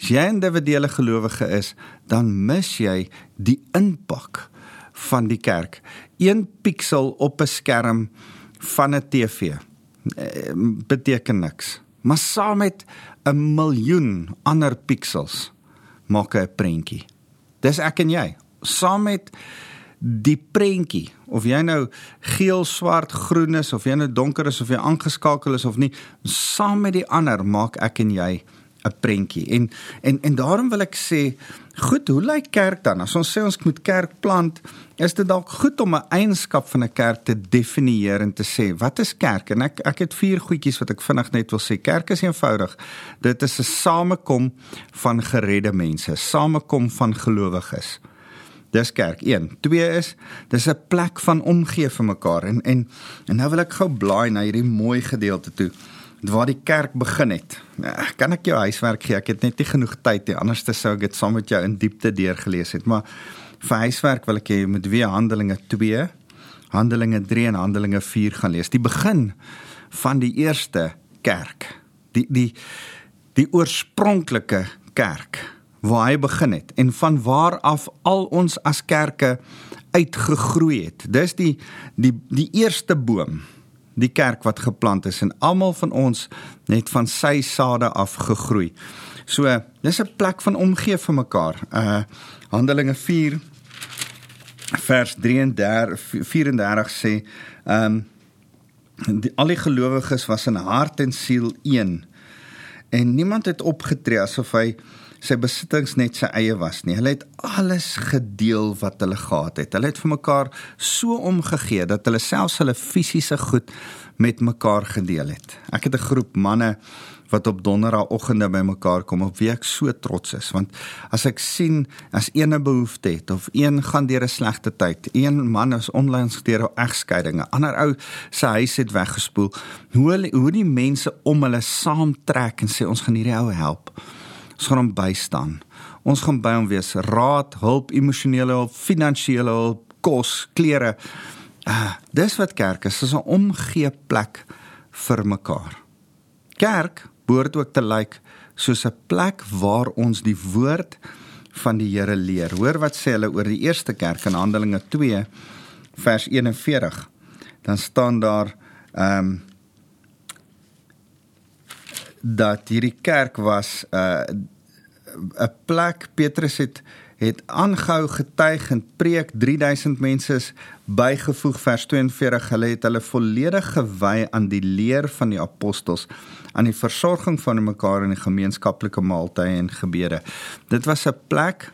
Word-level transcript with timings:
As 0.00 0.08
jy 0.08 0.16
'n 0.16 0.40
individuele 0.40 0.88
gelowige 0.88 1.46
is, 1.48 1.74
dan 2.06 2.46
mis 2.46 2.78
jy 2.78 3.08
die 3.36 3.60
impak 3.72 4.50
van 4.92 5.28
die 5.28 5.38
kerk. 5.38 5.82
Een 6.18 6.48
piksel 6.62 7.10
op 7.18 7.40
'n 7.40 7.46
skerm 7.46 8.10
van 8.58 8.94
'n 8.94 9.08
TV 9.08 9.52
eh, 10.16 10.52
beteken 10.86 11.38
niks. 11.38 11.80
Maar 12.00 12.18
saam 12.18 12.58
met 12.58 12.84
'n 13.24 13.54
miljoen 13.54 14.28
ander 14.42 14.76
piksels 14.76 15.52
maak 16.06 16.34
'n 16.34 16.48
prentjie. 16.56 17.04
Dis 17.60 17.78
ek 17.78 17.98
en 17.98 18.10
jy. 18.10 18.36
Saam 18.60 19.02
met 19.02 19.30
die 19.98 20.40
prentjie 20.52 21.10
of 21.26 21.44
jy 21.44 21.60
nou 21.60 21.88
geel, 22.20 22.64
swart, 22.64 23.12
groen 23.12 23.54
is 23.54 23.72
of 23.72 23.84
jy 23.84 23.94
nou 23.94 24.12
donker 24.12 24.46
is 24.46 24.60
of 24.60 24.68
jy 24.68 24.76
aangeskakel 24.76 25.54
is 25.54 25.64
of 25.64 25.76
nie, 25.76 25.92
saam 26.22 26.80
met 26.80 26.92
die 26.92 27.06
ander 27.06 27.44
maak 27.44 27.76
ek 27.76 27.98
en 27.98 28.10
jy 28.10 28.42
'n 28.84 28.94
prentjie. 29.00 29.46
En 29.46 29.70
en 30.00 30.18
en 30.22 30.34
daarom 30.34 30.68
wil 30.68 30.80
ek 30.80 30.96
sê, 30.96 31.36
goed, 31.74 32.08
hoe 32.08 32.22
lyk 32.22 32.50
kerk 32.50 32.84
dan? 32.84 33.00
As 33.00 33.14
ons 33.16 33.38
sê 33.38 33.42
ons 33.42 33.58
moet 33.64 33.82
kerk 33.82 34.12
plant, 34.20 34.60
is 34.96 35.14
dit 35.14 35.28
dalk 35.28 35.48
goed 35.48 35.80
om 35.80 35.94
'n 35.94 36.08
eienskap 36.08 36.68
van 36.68 36.84
'n 36.84 36.92
kerk 36.92 37.24
te 37.24 37.40
definieer 37.40 38.20
en 38.20 38.32
te 38.32 38.44
sê, 38.44 38.76
wat 38.76 38.98
is 38.98 39.16
kerk? 39.16 39.50
En 39.50 39.62
ek 39.62 39.80
ek 39.80 39.98
het 39.98 40.14
vier 40.14 40.40
goedjies 40.40 40.78
wat 40.78 40.90
ek 40.90 41.02
vinnig 41.02 41.30
net 41.32 41.50
wil 41.50 41.60
sê. 41.60 41.80
Kerk 41.80 42.10
is 42.10 42.22
eenvoudig. 42.22 42.76
Dit 43.20 43.42
is 43.42 43.58
'n 43.58 43.62
samekom 43.62 44.52
van 44.92 45.22
geredde 45.22 45.72
mense, 45.72 46.16
samekom 46.16 46.90
van 46.90 47.14
gelowiges. 47.14 48.00
Dis 48.70 48.92
kerk 48.92 49.22
1. 49.22 49.58
2 49.60 49.96
is 49.96 50.14
dis 50.48 50.68
'n 50.68 50.78
plek 50.88 51.20
van 51.20 51.42
omgee 51.42 51.90
vir 51.90 52.04
mekaar 52.04 52.42
en 52.42 52.60
en 52.60 52.88
en 53.26 53.36
nou 53.36 53.50
wil 53.50 53.58
ek 53.58 53.72
gou 53.72 53.90
blaai 53.90 54.30
na 54.30 54.40
hierdie 54.40 54.64
mooi 54.64 55.00
gedeelte 55.00 55.52
toe 55.54 55.70
waar 56.28 56.46
die 56.50 56.58
kerk 56.64 56.92
begin 56.98 57.32
het. 57.32 57.56
Ja, 57.80 57.94
kan 58.16 58.34
ek 58.36 58.48
jou 58.50 58.58
huiswerk 58.60 59.04
gee? 59.06 59.16
Ek 59.16 59.30
het 59.32 59.44
net 59.44 59.60
nie 59.60 59.66
genoeg 59.68 59.96
tyd 60.04 60.28
nie. 60.28 60.36
Anders 60.36 60.64
sou 60.76 60.94
ek 60.94 61.06
dit 61.06 61.16
saam 61.16 61.38
met 61.38 61.48
jou 61.48 61.60
in 61.64 61.78
diepte 61.80 62.12
deurgelees 62.12 62.74
het. 62.76 62.86
Maar 62.86 63.06
vir 63.60 63.84
huiswerk 63.86 64.26
wil 64.28 64.40
ek 64.40 64.52
hê 64.52 64.62
jy 64.62 64.70
moet 64.70 64.88
weer 64.92 65.12
Handelinge 65.12 65.56
2, 65.72 66.08
Handelinge 66.74 67.22
3 67.26 67.46
en 67.50 67.60
Handelinge 67.60 68.00
4 68.04 68.40
gaan 68.42 68.54
lees. 68.54 68.70
Die 68.70 68.82
begin 68.82 69.30
van 70.02 70.20
die 70.22 70.32
eerste 70.44 70.92
kerk. 71.26 71.66
Die 72.16 72.26
die 72.28 72.50
die 73.38 73.46
oorspronklike 73.54 74.66
kerk 74.98 75.38
waar 75.86 76.10
hy 76.10 76.18
begin 76.20 76.52
het 76.52 76.74
en 76.76 76.90
van 76.92 77.16
waar 77.24 77.56
af 77.64 77.86
al 78.04 78.26
ons 78.36 78.58
as 78.68 78.82
kerke 78.84 79.38
uitgegroei 79.96 80.84
het. 80.90 81.06
Dis 81.08 81.34
die 81.38 81.54
die 81.96 82.12
die 82.28 82.50
eerste 82.52 82.96
boom 82.96 83.40
die 83.94 84.08
kerk 84.08 84.42
wat 84.42 84.60
geplant 84.60 85.06
is 85.06 85.20
en 85.22 85.32
almal 85.38 85.72
van 85.72 85.92
ons 85.92 86.28
net 86.66 86.88
van 86.88 87.06
sy 87.06 87.40
sade 87.40 87.88
af 87.88 88.14
gegroei. 88.14 88.72
So, 89.24 89.46
dis 89.82 90.00
'n 90.00 90.16
plek 90.16 90.40
van 90.42 90.54
omgee 90.54 90.98
vir 90.98 91.14
mekaar. 91.14 91.56
Uh 91.72 92.02
Handelinge 92.50 92.94
4 92.94 93.38
vers 94.78 95.14
33 95.14 96.00
34 96.22 96.90
sê, 96.90 97.24
ehm 97.64 97.84
um, 97.84 99.20
die 99.20 99.32
al 99.36 99.46
die 99.46 99.56
gelowiges 99.56 100.26
was 100.26 100.46
in 100.46 100.56
hart 100.56 101.00
en 101.00 101.12
siel 101.12 101.54
een. 101.62 102.04
En 102.90 103.14
niemand 103.14 103.46
het 103.46 103.62
opgetree 103.62 104.20
asof 104.20 104.52
hy 104.52 104.74
sy 105.20 105.36
besittings 105.40 105.96
net 106.00 106.16
sy 106.16 106.30
eie 106.36 106.56
was 106.60 106.82
nie. 106.84 106.96
Hulle 106.98 107.14
het 107.14 107.26
alles 107.44 107.94
gedeel 108.10 108.74
wat 108.80 109.00
hulle 109.04 109.18
gehad 109.20 109.60
het. 109.60 109.74
Hulle 109.76 109.92
het 109.92 110.00
vir 110.00 110.14
mekaar 110.16 110.52
so 110.76 111.16
omgegee 111.30 111.86
dat 111.86 112.08
hulle 112.08 112.20
selfs 112.22 112.58
hulle 112.62 112.74
fisiese 112.74 113.38
goed 113.38 113.70
met 114.20 114.40
mekaar 114.40 114.84
gedeel 114.84 115.32
het. 115.36 115.56
Ek 115.72 115.84
het 115.84 115.94
'n 115.94 116.06
groep 116.08 116.36
manne 116.36 116.78
wat 117.30 117.46
op 117.46 117.62
donderdagoggende 117.64 118.48
by 118.50 118.60
mekaar 118.66 119.04
kom 119.06 119.22
op 119.22 119.38
wie 119.38 119.50
ek 119.52 119.64
so 119.64 119.92
trots 119.92 120.34
is 120.34 120.50
want 120.50 120.74
as 121.14 121.26
ek 121.26 121.38
sien 121.38 121.86
as 122.12 122.30
een 122.34 122.54
'n 122.54 122.62
behoefte 122.62 123.08
het 123.08 123.30
of 123.30 123.48
een 123.52 123.82
gaan 123.82 124.06
deur 124.06 124.22
'n 124.22 124.28
slegte 124.28 124.76
tyd, 124.76 125.08
een 125.12 125.50
man 125.50 125.72
is 125.72 125.90
onlangs 125.90 126.42
deur 126.42 126.62
'n 126.62 126.74
egskeiding, 126.74 127.36
'n 127.40 127.50
ander 127.50 127.76
ou 127.76 127.94
se 128.30 128.46
huis 128.46 128.76
het 128.76 128.90
weggespoel, 128.90 129.52
hoe 129.92 130.28
hoe 130.32 130.50
die 130.50 130.64
mense 130.64 131.14
om 131.22 131.42
hulle 131.42 131.60
saamtrek 131.60 132.60
en 132.60 132.68
sê 132.68 132.86
ons 132.86 133.00
gaan 133.00 133.14
hierdie 133.14 133.36
ou 133.36 133.52
help. 133.52 133.92
Ons 134.60 134.68
gaan 134.68 134.82
hom 134.82 134.88
bystaan. 134.92 135.52
Ons 136.04 136.20
gaan 136.20 136.42
by 136.44 136.50
hom 136.52 136.66
wees, 136.68 136.90
raad, 137.08 137.54
hulp, 137.62 137.94
emosionele 137.96 138.52
hulp, 138.52 138.74
finansiële 138.76 139.54
hulp, 139.56 139.94
kos, 140.04 140.50
klere. 140.52 140.98
Ah, 141.64 141.94
dis 142.12 142.36
wat 142.36 142.52
kerk 142.58 142.84
is, 142.84 143.00
is 143.02 143.14
'n 143.14 143.24
omgee 143.24 143.90
plek 144.08 144.44
vir 144.92 145.24
mekaar. 145.24 145.80
Kerk 146.58 147.08
behoort 147.26 147.56
ook 147.56 147.72
te 147.72 147.80
lyk 147.80 148.20
soos 148.54 148.84
'n 148.84 148.92
plek 149.06 149.42
waar 149.48 149.88
ons 149.96 150.22
die 150.22 150.36
woord 150.36 150.98
van 151.62 151.78
die 151.78 151.88
Here 151.96 152.16
leer. 152.16 152.50
Hoor 152.54 152.78
wat 152.78 152.96
sê 152.96 153.12
hulle 153.12 153.32
oor 153.32 153.44
die 153.44 153.64
eerste 153.64 153.94
kerk 153.94 154.26
in 154.26 154.34
Handelinge 154.34 154.82
2 154.88 155.26
vers 155.94 156.28
41. 156.28 157.08
Dan 157.62 157.78
staan 157.78 158.20
daar 158.20 158.54
ehm 158.92 159.18
um, 159.18 159.48
dat 162.20 162.68
hierdie 162.68 162.96
kerk 163.00 163.36
was 163.36 163.84
uh, 163.90 164.22
'n 165.16 165.52
plek. 165.64 166.08
Petrus 166.14 166.56
het 166.56 166.82
het 167.20 167.42
aangehou 167.46 168.08
getuig 168.08 168.70
en 168.70 168.84
preek. 168.96 169.30
3000 169.34 170.00
mense 170.00 170.34
is 170.34 170.52
bygevoeg. 170.84 171.60
Vers 171.60 171.86
42 171.86 172.48
hulle 172.48 172.66
het 172.66 172.82
hulle 172.82 173.00
volledig 173.00 173.72
gewy 173.72 174.26
aan 174.30 174.48
die 174.48 174.62
leer 174.62 175.08
van 175.08 175.28
die 175.28 175.40
apostels 175.40 176.06
aan 176.52 176.64
die 176.64 176.76
versorging 176.76 177.40
van 177.40 177.64
mekaar 177.64 178.02
in 178.02 178.14
die 178.14 178.20
gemeenskaplike 178.20 179.00
maaltye 179.00 179.58
en 179.60 179.70
gebede. 179.70 180.22
Dit 180.68 180.84
was 180.84 181.06
'n 181.06 181.14
plek 181.26 181.70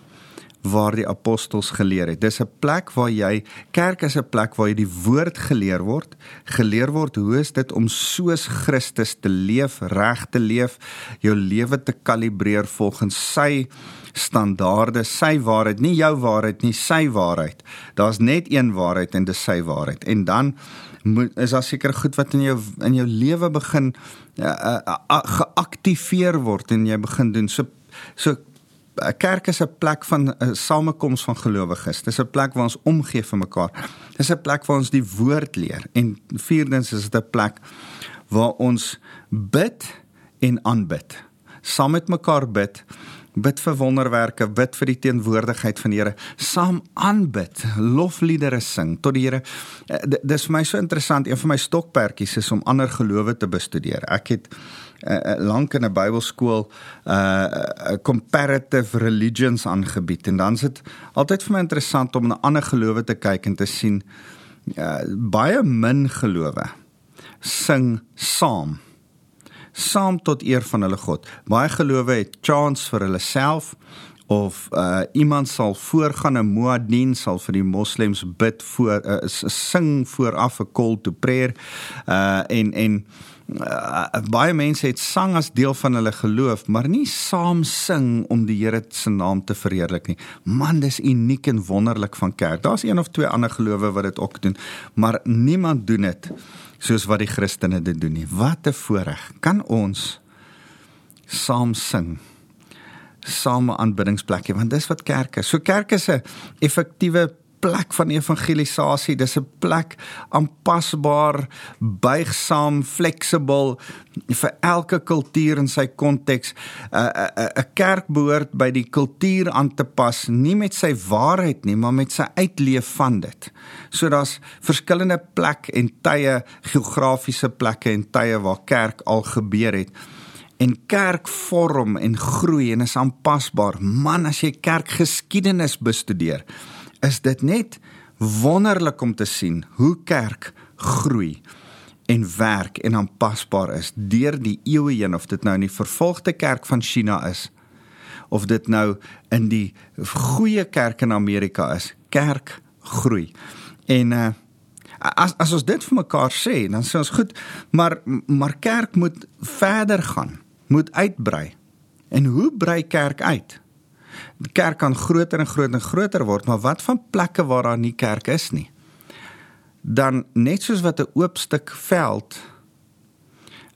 waar 0.63 0.97
die 0.97 1.07
apostels 1.09 1.71
geleer 1.71 2.09
het. 2.09 2.21
Dis 2.21 2.41
'n 2.41 2.49
plek 2.59 2.91
waar 2.93 3.11
jy 3.11 3.45
kerk 3.71 4.03
is 4.03 4.17
'n 4.17 4.29
plek 4.31 4.55
waar 4.57 4.69
jy 4.69 4.75
die 4.75 4.95
woord 5.05 5.39
geleer 5.39 5.83
word, 5.83 6.17
geleer 6.45 6.91
word 6.91 7.17
hoe 7.17 7.39
is 7.39 7.53
dit 7.53 7.73
om 7.73 7.89
soos 7.89 8.47
Christus 8.47 9.15
te 9.21 9.29
leef, 9.29 9.81
reg 9.81 10.27
te 10.31 10.39
leef, 10.39 10.79
jou 11.21 11.35
lewe 11.35 11.83
te 11.83 11.93
kalibreer 11.93 12.67
volgens 12.67 13.33
sy 13.33 13.67
standaarde, 14.13 15.05
sy 15.05 15.39
waarheid, 15.39 15.81
nie 15.81 15.95
jou 15.95 16.15
waarheid 16.17 16.63
nie, 16.63 16.73
sy 16.73 17.09
waarheid. 17.09 17.63
Daar's 17.95 18.19
net 18.19 18.51
een 18.53 18.73
waarheid 18.73 19.15
en 19.15 19.25
dis 19.25 19.43
sy 19.43 19.63
waarheid. 19.63 20.05
En 20.05 20.25
dan 20.25 20.55
moet 21.07 21.39
is 21.39 21.51
daar 21.51 21.63
seker 21.63 21.95
goed 21.95 22.17
wat 22.19 22.35
in 22.35 22.43
jou 22.43 22.59
in 22.85 22.95
jou 22.95 23.07
lewe 23.07 23.51
begin 23.51 23.95
uh, 24.39 24.47
uh, 24.47 24.97
uh, 25.09 25.21
geaktiveer 25.39 26.41
word 26.43 26.73
en 26.75 26.87
jy 26.87 26.99
begin 26.99 27.33
doen. 27.33 27.49
So 27.49 27.69
so 28.15 28.37
'n 28.97 29.17
kerk 29.17 29.47
is 29.47 29.61
'n 29.61 29.79
plek 29.79 30.05
van 30.05 30.23
'n 30.29 30.35
uh, 30.39 30.53
samekoms 30.53 31.25
van 31.25 31.37
gelowiges. 31.37 32.03
Dis 32.03 32.19
'n 32.19 32.31
plek 32.31 32.53
waar 32.53 32.63
ons 32.63 32.83
omgee 32.83 33.23
vir 33.25 33.39
mekaar. 33.39 33.71
Dis 34.17 34.31
'n 34.31 34.41
plek 34.41 34.65
waar 34.65 34.79
ons 34.79 34.91
die 34.91 35.05
woord 35.05 35.57
leer. 35.57 35.87
En 35.93 36.19
vierdens 36.35 36.93
is 36.93 37.11
dit 37.11 37.23
'n 37.23 37.31
plek 37.31 37.59
waar 38.29 38.53
ons 38.59 38.99
bid 39.29 39.85
en 40.39 40.65
aanbid. 40.65 41.25
Saam 41.61 41.91
met 41.91 42.09
mekaar 42.09 42.51
bid, 42.51 42.85
bid 43.35 43.61
vir 43.61 43.77
wonderwerke, 43.77 44.49
bid 44.49 44.77
vir 44.77 44.87
die 44.87 44.99
teenwoordigheid 44.99 45.81
van 45.81 45.93
die 45.93 46.01
Here, 46.01 46.15
saam 46.37 46.83
aanbid, 46.95 47.65
lofliedere 47.77 48.61
sing 48.61 48.97
tot 49.05 49.15
die 49.15 49.27
Here. 49.27 49.43
Eh, 49.87 49.99
dis 50.23 50.47
vir 50.47 50.53
my 50.53 50.65
so 50.65 50.79
interessant, 50.79 51.29
een 51.29 51.37
van 51.37 51.49
my 51.49 51.57
stokperdjies 51.57 52.37
is 52.37 52.53
om 52.53 52.63
ander 52.65 52.89
gelowe 52.89 53.37
te 53.37 53.49
bestudeer. 53.49 54.05
Ek 54.09 54.29
het 54.29 54.49
uh, 55.03 55.37
lank 55.39 55.75
in 55.75 55.85
'n 55.85 55.93
Bybelskool 55.93 56.71
uh 57.05 57.99
comparative 58.03 58.99
religions 58.99 59.67
aangebied 59.67 60.27
en 60.27 60.37
dan 60.37 60.55
is 60.55 60.61
dit 60.61 60.83
altyd 61.13 61.43
vir 61.43 61.53
my 61.53 61.61
interessant 61.61 62.17
om 62.17 62.27
na 62.27 62.39
ander 62.41 62.63
gelowe 62.63 63.05
te 63.05 63.15
kyk 63.15 63.47
en 63.47 63.57
te 63.57 63.67
sien 63.67 64.03
uh, 64.77 65.03
baie 65.17 65.63
min 65.63 66.09
gelowe 66.09 66.65
sing 67.41 68.01
saam 68.15 68.79
saam 69.77 70.19
tot 70.23 70.43
eer 70.43 70.65
van 70.65 70.87
hulle 70.87 70.97
God. 70.97 71.27
Baie 71.45 71.69
gelowe 71.69 72.15
het 72.17 72.39
chants 72.41 72.89
vir 72.89 73.07
hulle 73.07 73.21
self 73.21 73.75
of 74.33 74.69
uh 74.75 75.05
iemand 75.13 75.49
sal 75.49 75.75
voorgaan 75.75 76.39
'n 76.39 76.53
muaddin 76.55 77.15
sal 77.15 77.39
vir 77.39 77.53
die 77.53 77.63
moslems 77.63 78.25
bid 78.37 78.63
voor 78.63 79.01
uh, 79.05 79.19
sing 79.47 80.09
vooraf 80.09 80.61
'n 80.61 80.73
call 80.73 80.97
to 81.03 81.11
prayer 81.11 81.55
uh 82.09 82.43
en 82.49 82.73
en 82.73 83.07
uh, 83.47 84.23
baie 84.31 84.55
mense 84.55 84.87
het 84.87 84.99
sang 84.99 85.37
as 85.39 85.53
deel 85.55 85.75
van 85.75 85.99
hulle 85.99 86.13
geloof, 86.13 86.67
maar 86.67 86.89
nie 86.89 87.07
saam 87.07 87.63
sing 87.65 88.27
om 88.33 88.47
die 88.47 88.59
Here 88.59 88.83
se 88.91 89.11
naam 89.11 89.45
te 89.45 89.55
verheerlik 89.55 90.09
nie. 90.11 90.19
Man, 90.45 90.81
dis 90.81 91.01
uniek 91.01 91.47
en 91.47 91.63
wonderlik 91.65 92.17
van 92.17 92.35
kerk. 92.35 92.63
Daar's 92.63 92.85
een 92.85 92.99
of 92.99 93.09
twee 93.09 93.27
ander 93.27 93.51
gelowe 93.51 93.93
wat 93.93 94.11
dit 94.11 94.19
ook 94.19 94.41
doen, 94.43 94.57
maar 94.95 95.21
niemand 95.25 95.87
doen 95.87 96.09
dit 96.11 96.31
soos 96.79 97.05
wat 97.05 97.19
die 97.19 97.31
Christene 97.31 97.83
dit 97.83 98.01
doen 98.01 98.13
nie. 98.13 98.27
Wat 98.31 98.67
'n 98.67 98.73
voorreg. 98.73 99.33
Kan 99.41 99.65
ons 99.65 100.21
saam 101.27 101.75
sing? 101.75 102.19
same 103.27 103.77
aanbiddingsplekke 103.77 104.55
want 104.55 104.71
dis 104.71 104.87
wat 104.87 105.03
kerk 105.03 105.37
is. 105.37 105.49
So 105.49 105.59
kerk 105.59 105.93
is 105.93 106.09
'n 106.09 106.23
effektiewe 106.59 107.35
plek 107.67 107.95
van 107.97 108.13
evangelisasie. 108.15 109.17
Dis 109.17 109.37
'n 109.37 109.47
plek 109.59 109.97
aanpasbaar, 110.31 111.49
buigsaam, 111.79 112.83
fleksibel 112.83 113.79
vir 114.27 114.53
elke 114.61 114.99
kultuur 115.01 115.59
in 115.59 115.69
sy 115.69 115.87
konteks. 115.87 116.55
'n 116.93 116.99
'n 116.99 117.51
'n 117.59 117.67
kerk 117.75 118.07
behoort 118.09 118.53
by 118.53 118.71
die 118.71 118.89
kultuur 118.91 119.51
aan 119.51 119.75
te 119.75 119.85
pas, 119.85 120.29
nie 120.29 120.57
met 120.57 120.75
sy 120.75 120.95
waarheid 120.95 121.65
nie, 121.65 121.77
maar 121.77 121.95
met 121.95 122.13
sy 122.13 122.27
uitleef 122.35 122.87
van 122.97 123.21
dit. 123.21 123.53
So 123.91 124.09
daar's 124.09 124.41
verskillende 124.61 125.21
plek 125.35 125.69
en 125.69 125.91
tye, 126.03 126.45
geografiese 126.63 127.49
plekke 127.49 127.91
en 127.91 128.11
tye 128.11 128.39
waar 128.39 128.65
kerk 128.65 129.01
al 129.05 129.23
gebeur 129.23 129.73
het 129.73 129.91
en 130.57 130.87
kerk 130.87 131.29
vorm 131.29 131.97
en 131.97 132.17
groei 132.17 132.73
en 132.73 132.81
is 132.81 132.97
aanpasbaar. 132.97 133.77
Man, 133.81 134.27
as 134.27 134.41
jy 134.41 134.55
kerkgeskiedenis 134.61 135.79
bestudeer, 135.79 136.45
is 137.07 137.21
dit 137.23 137.43
net 137.43 137.79
wonderlik 138.19 139.01
om 139.01 139.15
te 139.15 139.27
sien 139.29 139.65
hoe 139.79 139.95
kerk 140.05 140.53
groei 140.77 141.41
en 142.07 142.25
werk 142.37 142.79
en 142.79 142.97
aanpasbaar 142.97 143.75
is 143.77 143.93
deur 143.95 144.39
die 144.43 144.59
eeue 144.65 144.95
heen 144.95 145.15
of 145.15 145.27
dit 145.31 145.43
nou 145.45 145.55
in 145.59 145.67
die 145.67 145.73
vervolgde 145.73 146.33
kerk 146.33 146.67
van 146.67 146.83
China 146.83 147.21
is 147.29 147.51
of 148.29 148.47
dit 148.51 148.69
nou 148.69 148.97
in 149.35 149.49
die 149.51 149.75
goeie 149.97 150.65
kerk 150.65 151.05
in 151.07 151.13
Amerika 151.15 151.69
is. 151.75 151.93
Kerk 152.11 152.61
groei. 152.81 153.31
En 153.87 154.13
uh, 154.13 154.31
as 154.99 155.37
as 155.43 155.53
ons 155.55 155.67
dit 155.67 155.85
vir 155.85 155.99
mekaar 156.01 156.35
sê 156.35 156.65
dan 156.73 156.87
sê 156.87 156.99
ons 156.99 157.13
goed 157.19 157.35
maar 157.71 158.01
maar 158.27 158.57
kerk 158.59 158.97
moet 158.97 159.27
verder 159.59 160.03
gaan 160.03 160.39
moet 160.67 160.91
uitbrei. 160.93 161.55
En 162.09 162.25
hoe 162.25 162.51
brei 162.59 162.83
kerk 162.83 163.23
uit 163.23 163.61
die 164.39 164.53
kerk 164.53 164.79
kan 164.79 164.95
groter 164.95 165.39
en 165.39 165.47
groter 165.47 165.75
en 165.75 165.81
groter 165.81 166.25
word, 166.25 166.47
maar 166.47 166.61
wat 166.61 166.83
van 166.83 167.01
plekke 167.11 167.45
waar 167.45 167.63
daar 167.63 167.79
nie 167.79 167.95
kerk 167.95 168.29
is 168.29 168.51
nie? 168.51 168.71
Dan 169.81 170.25
net 170.33 170.63
soos 170.63 170.81
wat 170.81 171.01
'n 171.01 171.11
oop 171.15 171.39
stuk 171.39 171.71
veld 171.71 172.37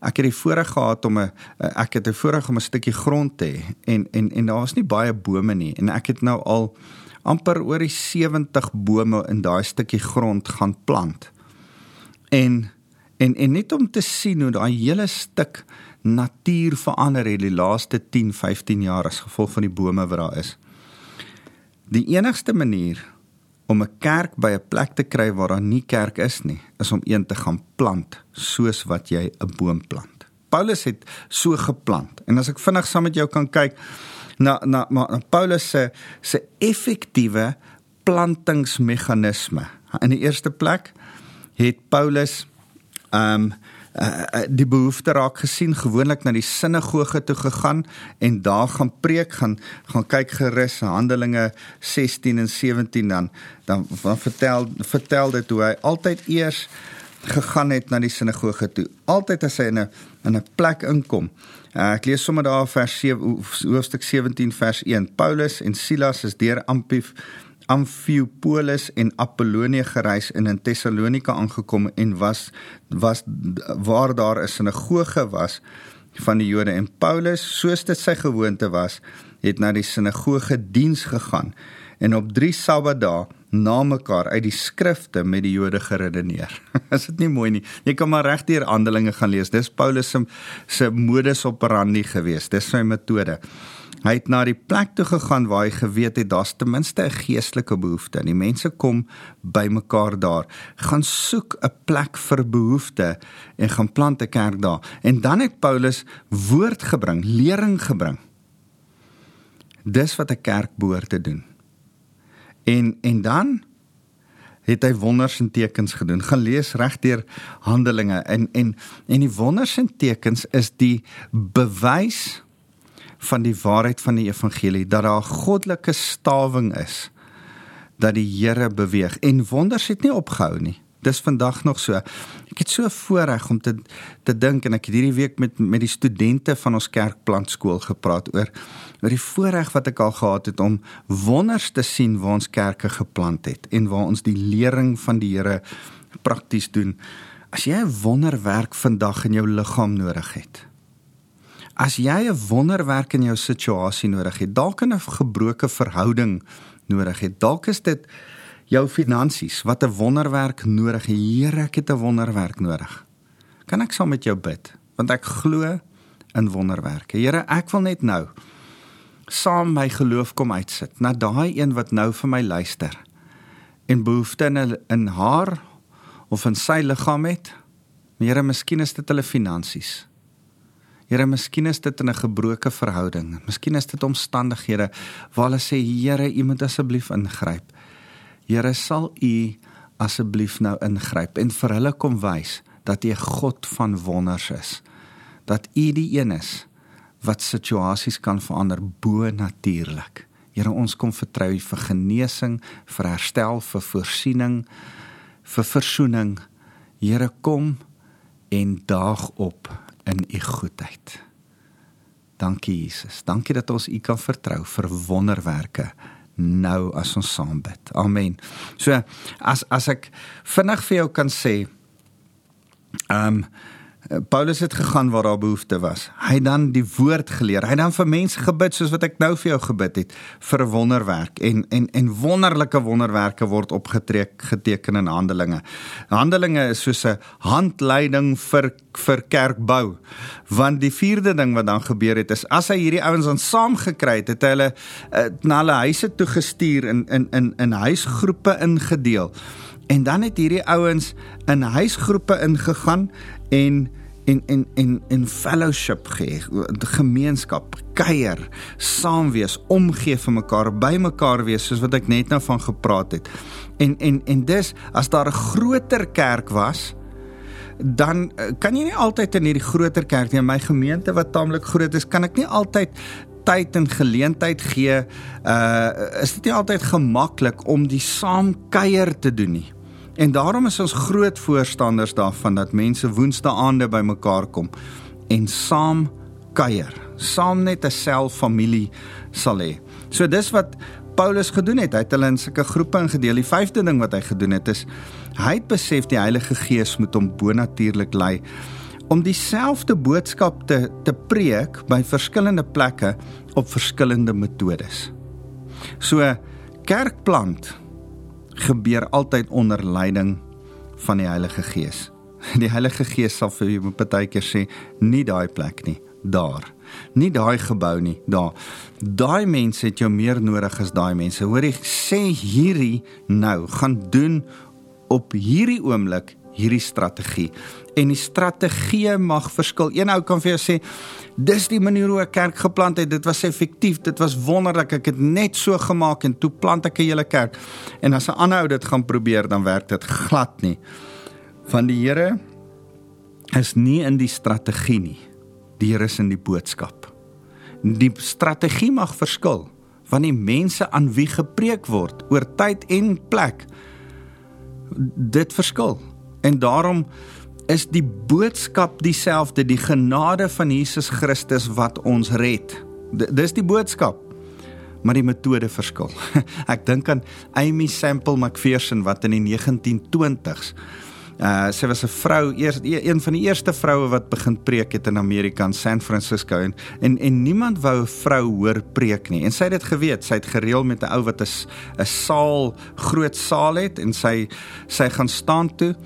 Ek 0.01 0.17
het 0.17 0.31
die 0.31 0.35
voorreg 0.35 0.71
gehad 0.73 1.05
om 1.05 1.19
'n 1.19 1.33
ek 1.59 1.93
het 1.93 2.09
'n 2.09 2.13
voorreg 2.13 2.49
om 2.49 2.57
'n 2.57 2.61
stukkie 2.61 2.93
grond 2.93 3.39
te 3.39 3.45
hê 3.45 3.75
en 3.85 4.09
en 4.11 4.31
en 4.33 4.47
daar 4.47 4.61
was 4.61 4.73
nie 4.73 4.85
baie 4.85 5.13
bome 5.13 5.55
nie 5.55 5.75
en 5.75 5.89
ek 5.89 6.07
het 6.07 6.21
nou 6.23 6.43
al 6.43 6.77
amper 7.23 7.63
oor 7.63 7.79
die 7.79 7.89
70 7.89 8.73
bome 8.73 9.27
in 9.29 9.43
daai 9.43 9.63
stukkie 9.63 10.01
grond 10.01 10.49
gaan 10.49 10.77
plant. 10.85 11.31
En 12.29 12.71
en 13.17 13.35
en 13.35 13.53
net 13.53 13.73
om 13.73 13.91
te 13.91 14.01
sien 14.01 14.43
hoe 14.43 14.51
daai 14.51 14.73
hele 14.77 15.07
stuk 15.07 15.65
natuur 16.03 16.77
verander 16.77 17.27
het 17.27 17.41
die 17.41 17.53
laaste 17.53 18.01
10, 18.11 18.33
15 18.33 18.83
jaar 18.83 19.07
as 19.07 19.21
gevolg 19.21 19.53
van 19.53 19.67
die 19.67 19.73
bome 19.73 20.07
wat 20.07 20.19
daar 20.19 20.39
is. 20.39 20.57
Die 21.91 22.07
enigste 22.17 22.55
manier 22.55 23.05
om 23.67 23.83
'n 23.83 23.99
kerk 23.99 24.33
by 24.37 24.51
'n 24.51 24.69
plek 24.69 24.95
te 24.95 25.03
kry 25.03 25.33
waar 25.33 25.49
daar 25.49 25.61
nie 25.61 25.83
kerk 25.87 26.19
is 26.19 26.43
nie, 26.43 26.61
is 26.79 26.93
om 26.93 27.01
een 27.05 27.27
te 27.27 27.35
gaan 27.35 27.63
plant 27.77 28.23
soos 28.33 28.85
wat 28.85 29.09
jy 29.09 29.31
'n 29.41 29.53
boom 29.57 29.87
plant. 29.87 30.27
Paulus 30.49 30.85
het 30.85 31.05
so 31.29 31.57
geplant. 31.57 32.21
En 32.27 32.39
as 32.39 32.49
ek 32.49 32.59
vinnig 32.59 32.87
saam 32.87 33.03
met 33.03 33.15
jou 33.15 33.29
kan 33.29 33.49
kyk 33.51 33.79
na 34.39 34.59
na 34.65 34.87
maar 34.91 35.21
Paulus 35.29 35.71
se 35.71 35.91
se 36.21 36.43
effektiewe 36.59 37.57
plantingsmeganisme. 38.03 39.67
In 40.01 40.11
die 40.11 40.19
eerste 40.19 40.51
plek 40.51 40.93
het 41.55 41.89
Paulus 41.89 42.47
ehm 43.11 43.43
um, 43.43 43.53
uh, 43.95 44.45
die 44.49 44.67
behoefte 44.67 45.13
raak 45.13 45.41
gesien 45.43 45.75
gewoonlik 45.75 46.25
na 46.25 46.33
die 46.33 46.45
sinagoge 46.45 47.25
toe 47.25 47.37
gegaan 47.37 47.85
en 48.19 48.43
daar 48.43 48.69
gaan 48.69 48.93
preek 49.01 49.33
gaan 49.41 49.59
gaan 49.93 50.07
kyk 50.07 50.31
gerus 50.39 50.81
Handelinge 50.81 51.51
16 51.81 52.39
en 52.39 52.49
17 52.49 53.09
dan. 53.09 53.31
Dan, 53.65 53.87
dan 54.03 54.19
vertel 54.19 54.69
vertel 54.79 55.31
dit 55.31 55.51
hoe 55.51 55.63
hy 55.63 55.75
altyd 55.81 56.27
eers 56.29 56.69
gegaan 57.21 57.71
het 57.71 57.91
na 57.91 57.99
die 58.01 58.11
sinagoge 58.11 58.71
toe. 58.73 58.87
Altyd 59.05 59.45
as 59.45 59.59
hy 59.61 59.69
in 59.69 59.79
'n 59.79 59.89
in 60.25 60.37
'n 60.37 60.45
plek 60.55 60.83
inkom. 60.83 61.31
Uh, 61.75 61.95
ek 61.95 62.05
lees 62.05 62.25
sommer 62.25 62.43
daar 62.43 62.67
vers 62.67 62.99
7 62.99 63.39
hoofstuk 63.69 64.03
17 64.03 64.53
vers 64.53 64.83
1 64.83 65.15
Paulus 65.15 65.61
en 65.61 65.75
Silas 65.75 66.25
is 66.25 66.37
deur 66.37 66.65
Amphif 66.65 67.13
Amphipolis 67.71 68.89
en 68.99 69.13
Apollonie 69.23 69.85
gereis 69.87 70.31
en 70.35 70.51
in 70.51 70.59
Tessalonika 70.63 71.37
aangekom 71.39 71.91
en 71.95 72.17
was 72.19 72.49
was 72.89 73.23
waar 73.87 74.15
daar 74.15 74.43
'n 74.43 74.49
sinagoge 74.49 75.29
was 75.29 75.61
van 76.15 76.39
die 76.39 76.49
Jode 76.49 76.71
en 76.71 76.89
Paulus 76.99 77.43
soos 77.59 77.85
dit 77.85 77.99
sy 77.99 78.15
gewoonte 78.15 78.71
was 78.71 79.01
het 79.41 79.59
na 79.59 79.73
die 79.73 79.83
sinagoge 79.83 80.59
diens 80.71 81.05
gegaan 81.05 81.55
en 81.99 82.17
op 82.17 82.33
3 82.33 82.53
Sabbatdae 82.53 83.27
na 83.51 83.83
mekaar 83.83 84.31
uit 84.31 84.43
die 84.47 84.55
skrifte 84.55 85.25
met 85.27 85.43
die 85.43 85.53
Jode 85.53 85.81
geredeneer. 85.83 86.53
Is 86.95 87.09
dit 87.11 87.19
nie 87.25 87.29
mooi 87.29 87.51
nie? 87.51 87.63
Jy 87.85 87.95
kan 87.99 88.09
maar 88.09 88.25
regdeur 88.25 88.65
Handelinge 88.69 89.13
gaan 89.13 89.33
lees. 89.35 89.51
Dis 89.51 89.71
Paulus 89.71 90.11
se 90.11 90.23
se 90.67 90.91
modus 90.91 91.45
operandi 91.45 92.05
geweest. 92.07 92.51
Dis 92.55 92.71
sy 92.71 92.83
metode. 92.87 93.41
Hy 94.01 94.15
het 94.17 94.31
na 94.33 94.41
die 94.49 94.57
plek 94.57 94.95
toe 94.97 95.05
gegaan 95.05 95.45
waar 95.51 95.67
hy 95.67 95.73
geweet 95.77 96.17
het 96.17 96.31
daar's 96.33 96.55
ten 96.57 96.71
minste 96.71 97.03
'n 97.05 97.11
geestelike 97.11 97.77
behoefte. 97.77 98.25
Die 98.25 98.35
mense 98.35 98.71
kom 98.71 99.07
bymekaar 99.43 100.19
daar, 100.19 100.47
gaan 100.77 101.03
soek 101.03 101.57
'n 101.61 101.73
plek 101.85 102.17
vir 102.17 102.49
behoefte 102.49 103.19
en 103.57 103.69
gaan 103.69 103.93
plant 103.93 104.23
'n 104.23 104.29
kerk 104.29 104.63
daar. 104.63 104.81
En 105.03 105.21
dan 105.21 105.41
het 105.41 105.61
Paulus 105.61 106.05
woord 106.29 106.83
gebring, 106.83 107.25
lering 107.25 107.83
gebring. 107.83 108.19
Dis 109.85 110.17
wat 110.17 110.31
'n 110.31 110.41
kerk 110.41 110.71
behoort 110.77 111.09
te 111.09 111.21
doen. 111.21 111.45
En 112.65 112.97
en 113.01 113.23
dan 113.23 113.63
het 114.63 114.83
hy 114.83 114.93
wonders 114.95 115.41
en 115.41 115.51
tekens 115.51 115.93
gedoen. 115.93 116.23
Gaan 116.23 116.39
lees 116.39 116.73
regdeur 116.73 117.25
Handelinge 117.61 118.19
en 118.19 118.49
en 118.53 118.77
en 119.07 119.21
die 119.21 119.33
wonders 119.33 119.77
en 119.77 119.97
tekens 119.97 120.45
is 120.45 120.73
die 120.77 121.05
bewys 121.31 122.43
van 123.21 123.43
die 123.45 123.57
waarheid 123.63 124.01
van 124.01 124.17
die 124.17 124.29
evangelie 124.29 124.87
dat 124.87 125.03
daar 125.03 125.21
'n 125.21 125.33
goddelike 125.45 125.93
stawing 125.93 126.77
is 126.77 127.11
dat 127.99 128.15
die 128.15 128.27
Here 128.27 128.71
beweeg 128.71 129.19
en 129.19 129.45
wonders 129.45 129.87
het 129.87 130.03
nie 130.03 130.13
opgehou 130.13 130.61
nie. 130.61 130.81
Dis 131.01 131.21
vandag 131.21 131.65
nog 131.65 131.79
so. 131.81 131.97
Ek 132.53 132.59
het 132.61 132.69
so 132.69 132.89
voorreg 132.89 133.49
om 133.51 133.61
te 133.61 133.75
te 134.23 134.35
dink 134.37 134.65
en 134.65 134.77
ek 134.77 134.91
het 134.91 134.95
hierdie 134.95 135.17
week 135.17 135.39
met 135.39 135.59
met 135.59 135.81
die 135.81 135.89
studente 135.89 136.57
van 136.57 136.77
ons 136.77 136.91
kerkplantskool 136.91 137.81
gepraat 137.81 138.29
oor 138.35 138.51
oor 139.01 139.09
die 139.09 139.21
voorreg 139.21 139.73
wat 139.73 139.87
ek 139.87 140.01
al 140.01 140.13
gehad 140.13 140.47
het 140.47 140.61
om 140.61 140.81
wonders 141.07 141.71
te 141.71 141.83
sien 141.83 142.19
waar 142.21 142.37
ons 142.41 142.51
kerke 142.51 142.89
geplant 142.89 143.47
het 143.47 143.67
en 143.71 143.89
waar 143.89 144.13
ons 144.13 144.23
die 144.23 144.37
lering 144.37 144.99
van 145.01 145.19
die 145.19 145.37
Here 145.37 145.63
prakties 146.23 146.71
doen. 146.71 146.99
As 147.51 147.65
jy 147.65 147.81
'n 147.81 147.95
wonderwerk 148.03 148.75
vandag 148.75 149.25
in 149.25 149.33
jou 149.33 149.47
liggaam 149.49 149.97
nodig 149.97 150.35
het, 150.35 150.70
As 151.75 151.97
jy 151.97 152.29
'n 152.29 152.37
wonderwerk 152.49 153.15
in 153.15 153.23
jou 153.23 153.37
situasie 153.37 154.09
nodig 154.09 154.39
het, 154.39 154.55
dalk 154.55 154.83
'n 154.83 154.99
gebroke 154.99 155.69
verhouding 155.69 156.43
nodig 156.87 157.21
het, 157.21 157.41
dalk 157.41 157.67
is 157.67 157.81
dit 157.81 158.07
jou 158.67 158.89
finansies 158.89 159.63
wat 159.63 159.83
'n 159.83 159.91
wonderwerk 159.91 160.65
nodig 160.65 161.07
het. 161.07 161.17
Here, 161.17 161.63
ek 161.63 161.75
het 161.75 161.91
'n 161.91 161.99
wonderwerk 161.99 162.61
nodig. 162.61 163.05
Kan 163.67 163.81
ek 163.81 163.93
saam 163.93 164.09
met 164.09 164.25
jou 164.25 164.37
bid? 164.37 164.73
Want 164.97 165.11
ek 165.11 165.25
glo 165.25 165.81
in 166.35 166.49
wonderwerke. 166.49 167.19
Here, 167.19 167.45
ek 167.47 167.71
wil 167.71 167.81
net 167.81 168.03
nou 168.03 168.29
saam 169.31 169.73
my 169.73 169.89
geloof 169.89 170.35
kom 170.35 170.53
uitsit 170.53 171.01
na 171.01 171.13
daai 171.13 171.55
een 171.55 171.75
wat 171.77 171.93
nou 171.95 172.11
vir 172.13 172.29
my 172.29 172.43
luister 172.43 172.97
en 173.87 174.03
behoefte 174.03 174.45
in 174.45 174.79
in 174.89 175.07
haar 175.07 175.61
of 176.29 176.45
in 176.47 176.55
sy 176.55 176.81
liggaam 176.83 177.25
het. 177.25 177.55
Here, 178.19 178.43
miskien 178.43 178.81
is 178.81 178.93
dit 178.93 179.09
hulle 179.09 179.23
finansies. 179.23 180.07
Here, 181.11 181.27
miskien 181.27 181.67
is 181.67 181.81
dit 181.83 182.01
in 182.01 182.09
'n 182.09 182.15
gebroke 182.15 182.71
verhouding. 182.71 183.43
Miskien 183.47 183.75
is 183.75 183.87
dit 183.87 184.03
omstandighede 184.03 184.91
waar 185.35 185.51
hulle 185.51 185.59
sê, 185.59 185.77
Here, 185.83 186.35
U 186.35 186.45
moet 186.45 186.63
asseblief 186.63 187.11
ingryp. 187.11 187.73
Here, 188.47 188.73
sal 188.73 189.13
U 189.21 189.59
asseblief 189.99 190.61
nou 190.61 190.77
ingryp 190.81 191.39
en 191.39 191.51
vir 191.51 191.71
hulle 191.71 191.93
kom 191.93 192.21
wys 192.21 192.63
dat 192.85 193.05
U 193.05 193.11
'n 193.11 193.17
God 193.17 193.67
van 193.67 193.99
wonders 193.99 194.51
is. 194.51 194.83
Dat 195.47 195.69
U 195.75 195.93
die 195.93 196.21
een 196.21 196.31
is 196.31 196.67
wat 197.23 197.43
situasies 197.43 198.21
kan 198.21 198.41
verander 198.41 198.79
bo 199.01 199.31
natuurlik. 199.31 200.29
Here 200.53 200.71
ons 200.71 200.97
kom 200.97 201.13
vertrou 201.13 201.59
vir 201.59 201.79
genesing, 201.79 202.61
vir 202.87 203.07
herstel, 203.07 203.61
vir 203.61 203.81
voorsiening, 203.81 204.67
vir 205.43 205.65
verzoening. 205.65 206.39
Here 207.01 207.31
kom 207.41 207.79
en 208.49 208.83
daag 208.87 209.31
op 209.35 209.90
in 210.05 210.25
U 210.29 210.41
goedheid. 210.41 211.19
Dankie 212.41 212.77
Jesus. 212.85 213.23
Dankie 213.25 213.55
dat 213.55 213.71
ons 213.71 213.89
U 213.89 213.99
kan 213.99 214.19
vertrou 214.19 214.63
vir 214.65 214.89
wonderwerke 214.89 215.91
nou 216.41 216.93
as 216.97 217.13
ons 217.17 217.35
saam 217.35 217.61
bid. 217.63 217.93
Amen. 217.99 218.39
So 218.81 219.03
as 219.39 219.65
as 219.69 219.89
ek 219.93 220.09
vinnig 220.57 220.85
vir 220.89 221.03
jou 221.03 221.11
kan 221.13 221.33
sê 221.33 221.55
ehm 223.09 223.43
um, 223.43 223.45
Paulus 224.29 224.59
het 224.59 224.75
gegaan 224.75 225.11
waar 225.11 225.23
daar 225.23 225.39
behoefte 225.39 225.79
was. 225.79 226.11
Hy 226.17 226.35
het 226.35 226.45
dan 226.45 226.71
die 226.73 226.85
woord 226.97 227.31
geleer. 227.31 227.63
Hy 227.63 227.75
het 227.75 227.83
dan 227.83 227.93
vir 227.93 228.09
mense 228.09 228.41
gebid 228.41 228.75
soos 228.75 228.93
wat 228.95 229.05
ek 229.05 229.19
nou 229.21 229.35
vir 229.37 229.53
jou 229.53 229.59
gebid 229.61 229.97
het 230.01 230.15
vir 230.41 230.63
'n 230.65 230.71
wonderwerk 230.73 231.39
en 231.39 231.67
en 231.69 231.87
en 231.91 232.09
wonderlike 232.09 232.81
wonderwerke 232.81 233.47
word 233.47 233.73
opgetrek 233.73 234.43
geteken 234.43 234.97
in 234.97 235.07
Handelinge. 235.07 235.61
Handelinge 236.09 236.69
is 236.69 236.83
soos 236.83 237.05
'n 237.05 237.19
handleiding 237.39 238.39
vir 238.39 238.73
vir 238.93 239.23
kerkbou. 239.29 239.97
Want 240.49 240.81
die 240.81 240.93
vierde 240.93 241.35
ding 241.35 241.55
wat 241.55 241.67
dan 241.67 241.83
gebeur 241.83 242.17
het 242.17 242.31
is 242.31 242.49
as 242.49 242.69
hy 242.69 242.79
hierdie 242.79 243.05
ouens 243.05 243.27
aan 243.27 243.39
saamgekry 243.39 244.17
het, 244.17 244.29
het 244.29 244.43
hy 244.43 244.49
hulle 244.49 244.75
uh, 245.13 245.29
na 245.43 245.59
hulle 245.59 245.73
huise 245.73 246.15
toe 246.15 246.27
gestuur 246.27 246.85
in 246.85 247.07
in 247.09 247.29
in 247.31 247.55
in 247.57 247.73
huisgroepe 247.73 248.57
ingedeel. 248.61 249.33
En 249.91 250.03
dan 250.03 250.23
het 250.23 250.37
hierdie 250.37 250.65
ouens 250.67 251.15
in 251.47 251.63
huisgroepe 251.63 252.39
ingegaan 252.41 253.11
en 253.51 253.89
en 254.31 254.43
en 254.47 254.67
en 254.75 255.03
en 255.09 255.27
fellowship 255.27 256.07
gee, 256.17 256.39
gemeenskap, 256.95 257.75
kuier, 257.99 258.39
saam 258.77 259.33
wees, 259.35 259.57
omgee 259.73 260.19
vir 260.21 260.37
mekaar, 260.37 260.71
by 260.71 260.95
mekaar 261.03 261.45
wees 261.49 261.67
soos 261.67 261.83
wat 261.83 261.97
ek 261.99 262.09
net 262.13 262.31
nou 262.31 262.41
van 262.45 262.63
gepraat 262.63 263.19
het. 263.19 263.31
En 263.83 263.97
en 263.99 264.21
en 264.27 264.45
dis 264.47 264.75
as 264.93 265.09
daar 265.09 265.29
'n 265.29 265.41
groter 265.55 266.07
kerk 266.07 266.51
was, 266.51 266.95
dan 267.79 268.31
eh, 268.37 268.53
kan 268.59 268.77
jy 268.77 268.85
nie 268.85 268.97
altyd 268.97 269.35
in 269.35 269.45
hierdie 269.45 269.69
groter 269.73 270.05
kerk 270.05 270.33
nie, 270.33 270.39
in 270.39 270.47
my 270.47 270.59
gemeente 270.59 271.13
wat 271.13 271.33
taamlik 271.33 271.65
groot 271.65 271.95
is, 271.95 272.09
kan 272.09 272.25
ek 272.25 272.37
nie 272.37 272.47
altyd 272.47 272.91
tyd 273.45 273.77
en 273.77 273.89
geleentheid 273.89 274.61
gee. 274.61 275.05
Uh 275.45 276.23
is 276.23 276.35
dit 276.35 276.45
nie 276.45 276.55
altyd 276.55 276.83
gemaklik 276.83 277.67
om 277.69 277.89
die 277.89 278.01
saamkuier 278.01 279.19
te 279.19 279.35
doen 279.35 279.53
nie. 279.53 279.73
En 280.21 280.33
daarom 280.33 280.67
is 280.69 280.81
ons 280.81 280.93
groot 280.93 281.39
voorstanders 281.39 282.13
daarvan 282.15 282.55
dat 282.59 282.75
mense 282.77 283.09
woensdae 283.09 283.53
aande 283.57 283.89
bymekaar 283.89 284.51
kom 284.53 284.69
en 285.33 285.47
saam 285.49 286.11
kuier, 286.53 286.93
saam 287.17 287.63
net 287.63 287.85
'n 287.85 287.91
selfamilie 287.91 288.91
sal 289.31 289.59
hê. 289.59 289.79
So 290.11 290.29
dis 290.29 290.51
wat 290.51 290.77
Paulus 291.15 291.51
gedoen 291.51 291.79
het. 291.79 291.93
Hy 291.93 291.99
het 291.99 292.11
hulle 292.11 292.27
in 292.27 292.39
sulke 292.39 292.65
groepe 292.65 292.99
ingedeel. 292.99 293.35
Die 293.35 293.45
vyfde 293.45 293.83
ding 293.83 293.99
wat 293.99 294.13
hy 294.13 294.21
gedoen 294.21 294.51
het 294.51 294.69
is 294.69 294.87
hy 295.39 295.55
het 295.55 295.69
besef 295.69 296.07
die 296.07 296.19
Heilige 296.19 296.55
Gees 296.55 296.97
moet 296.99 297.15
hom 297.15 297.37
bonatuurlik 297.37 298.15
lei 298.15 298.41
om 299.09 299.23
dieselfde 299.23 299.97
boodskap 299.97 300.67
te 300.67 300.91
te 301.05 301.13
preek 301.13 301.87
by 301.89 302.03
verskillende 302.03 302.65
plekke 302.65 303.17
op 303.55 303.69
verskillende 303.69 304.33
metodes. 304.33 305.13
So 305.99 306.37
kerkplant 306.85 307.81
gebeur 308.61 309.09
altyd 309.17 309.51
onder 309.51 309.83
leiding 309.85 310.37
van 311.07 311.21
die 311.21 311.29
Heilige 311.29 311.63
Gees. 311.63 312.11
Die 312.61 312.71
Heilige 312.73 313.05
Gees 313.05 313.37
sal 313.37 313.53
vir 313.53 313.75
jou 313.75 313.93
partykeer 313.93 314.45
sê, 314.45 314.67
nie 315.01 315.25
daai 315.29 315.49
plek 315.53 315.85
nie, 315.87 315.99
daar. 316.23 316.67
Nie 317.15 317.31
daai 317.33 317.59
gebou 317.61 318.01
nie, 318.03 318.17
daar. 318.31 318.57
Daai 319.01 319.47
mense 319.47 319.87
het 319.87 320.01
jou 320.01 320.11
meer 320.13 320.41
nodig 320.43 320.81
as 320.81 320.93
daai 320.97 321.15
mense. 321.19 321.45
Hoor 321.45 321.65
jy 321.69 321.75
sê 321.87 322.21
hierdie 322.35 323.03
nou 323.29 323.67
gaan 323.81 323.99
doen 324.13 324.41
op 325.11 325.35
hierdie 325.37 325.81
oomblik 325.83 326.37
hierdie 326.61 326.83
strategie. 326.83 327.49
En 327.99 328.13
die 328.13 328.19
strategie 328.19 329.17
mag 329.19 329.49
verskil. 329.53 329.91
Een 329.97 330.13
ou 330.13 330.21
kan 330.27 330.43
vir 330.43 330.55
jou 330.55 330.61
sê 330.61 330.77
dis 331.37 331.69
die 331.73 331.81
manier 331.81 332.09
hoe 332.09 332.21
'n 332.23 332.31
kerk 332.31 332.57
geplant 332.57 332.99
het. 332.99 333.11
Dit 333.11 333.25
was 333.25 333.43
effektief. 333.43 334.01
Dit 334.01 334.19
was 334.19 334.37
wonderlik. 334.37 334.93
Ek 334.93 335.07
het 335.07 335.19
net 335.19 335.57
so 335.57 335.79
gemaak 335.79 336.25
en 336.25 336.39
toe 336.39 336.51
plant 336.51 336.87
ek 336.87 336.99
'n 336.99 337.03
hele 337.03 337.25
kerk. 337.25 337.57
En 338.03 338.13
as 338.13 338.29
'n 338.29 338.37
ander 338.37 338.61
ou 338.61 338.69
dit 338.69 338.85
gaan 338.85 339.05
probeer, 339.05 339.49
dan 339.49 339.65
werk 339.65 339.89
dit 339.89 340.05
glad 340.05 340.63
nie. 340.63 340.79
Van 341.67 341.87
die 341.87 342.07
Here 342.07 342.39
is 343.57 343.75
nie 343.75 344.03
in 344.03 344.17
die 344.17 344.29
strategie 344.29 345.01
nie. 345.01 345.19
Die 345.79 345.93
Here 345.93 346.05
is 346.05 346.19
in 346.19 346.29
die 346.29 346.39
boodskap. 346.39 347.13
Die 347.83 348.13
strategie 348.17 348.93
mag 348.93 349.15
verskil 349.17 349.71
van 350.11 350.27
die 350.27 350.35
mense 350.35 350.91
aan 350.91 351.13
wie 351.15 351.29
gepreek 351.31 351.87
word 351.87 352.25
oor 352.31 352.45
tyd 352.59 352.85
en 352.91 353.15
plek. 353.31 353.65
Dit 355.15 355.55
verskil. 355.55 356.01
En 356.41 356.59
daarom 356.59 357.07
is 357.71 357.87
die 357.87 358.03
boodskap 358.03 359.03
dieselfde, 359.03 359.65
die 359.65 359.79
genade 359.79 360.49
van 360.49 360.71
Jesus 360.71 361.09
Christus 361.09 361.69
wat 361.77 362.01
ons 362.03 362.33
red. 362.41 362.75
D 363.13 363.29
dis 363.35 363.55
die 363.55 363.67
boodskap. 363.67 364.19
Maar 365.03 365.17
die 365.17 365.25
metode 365.25 365.69
verskil. 365.73 366.11
Ek 366.73 366.85
dink 366.87 367.09
aan 367.09 367.23
Amy 367.57 367.87
Semple 367.89 368.37
McPherson 368.37 369.05
wat 369.07 369.25
in 369.25 369.39
die 369.39 369.45
1920s 369.57 370.75
Uh 371.41 371.73
sy 371.73 371.89
was 371.89 372.05
'n 372.05 372.13
vrou, 372.13 372.53
eers 372.53 372.81
e, 372.85 373.01
een 373.01 373.21
van 373.21 373.33
die 373.33 373.49
eerste 373.49 373.73
vroue 373.73 374.09
wat 374.13 374.29
begin 374.29 374.63
preek 374.63 374.93
het 374.93 375.07
in 375.07 375.17
Amerika 375.17 375.65
in 375.65 375.73
San 375.73 376.01
Francisco 376.01 376.59
en 376.61 376.75
en, 377.01 377.19
en 377.19 377.43
niemand 377.43 377.81
wou 377.81 378.03
'n 378.03 378.07
vrou 378.07 378.45
hoor 378.45 378.83
preek 378.93 379.31
nie. 379.31 379.45
En 379.45 379.53
sy 379.53 379.65
het 379.65 379.73
dit 379.73 379.83
geweet. 379.83 380.25
Sy 380.25 380.35
het 380.35 380.47
gereël 380.47 380.85
met 380.85 381.03
'n 381.03 381.09
ou 381.09 381.23
wat 381.23 381.41
'n 381.41 381.49
'n 381.99 382.05
saal, 382.05 382.75
groot 382.95 383.37
saal 383.37 383.75
het 383.75 383.99
en 383.99 384.13
sy 384.13 384.49
sy 384.87 385.09
gaan 385.09 385.29
staan 385.29 385.75
toe 385.77 385.97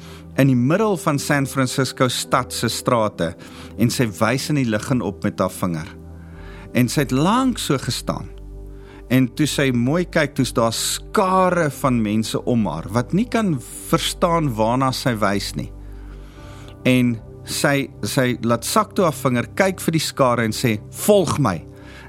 in 0.40 0.51
die 0.51 0.59
middel 0.59 0.97
van 0.99 1.18
San 1.23 1.47
Francisco 1.47 2.09
stad 2.11 2.53
se 2.53 2.68
strate 2.73 3.35
en 3.79 3.90
sy 3.92 4.07
wys 4.18 4.49
in 4.51 4.59
die 4.59 4.68
lig 4.68 4.87
en 4.90 5.03
op 5.05 5.23
met 5.27 5.38
haar 5.42 5.53
vinger. 5.55 5.90
En 6.75 6.90
sy 6.90 7.05
het 7.05 7.14
lank 7.14 7.61
so 7.62 7.79
gestaan. 7.79 8.31
En 9.12 9.29
toe 9.37 9.47
sy 9.47 9.68
mooi 9.77 10.03
kyk, 10.09 10.35
toe's 10.35 10.55
daar 10.57 10.75
skare 10.75 11.68
van 11.83 12.01
mense 12.03 12.40
om 12.51 12.66
haar 12.66 12.88
wat 12.94 13.12
nie 13.14 13.29
kan 13.31 13.55
verstaan 13.90 14.51
waarna 14.57 14.90
sy 14.97 15.14
wys 15.20 15.53
nie. 15.59 15.70
En 16.88 17.14
sy 17.44 17.90
sy 18.03 18.35
laat 18.42 18.64
sak 18.66 18.94
toe 18.97 19.07
haar 19.07 19.16
vinger, 19.16 19.47
kyk 19.55 19.83
vir 19.85 19.99
die 19.99 20.03
skare 20.03 20.44
en 20.49 20.57
sê: 20.57 20.79
"Volg 21.05 21.38
my." 21.38 21.62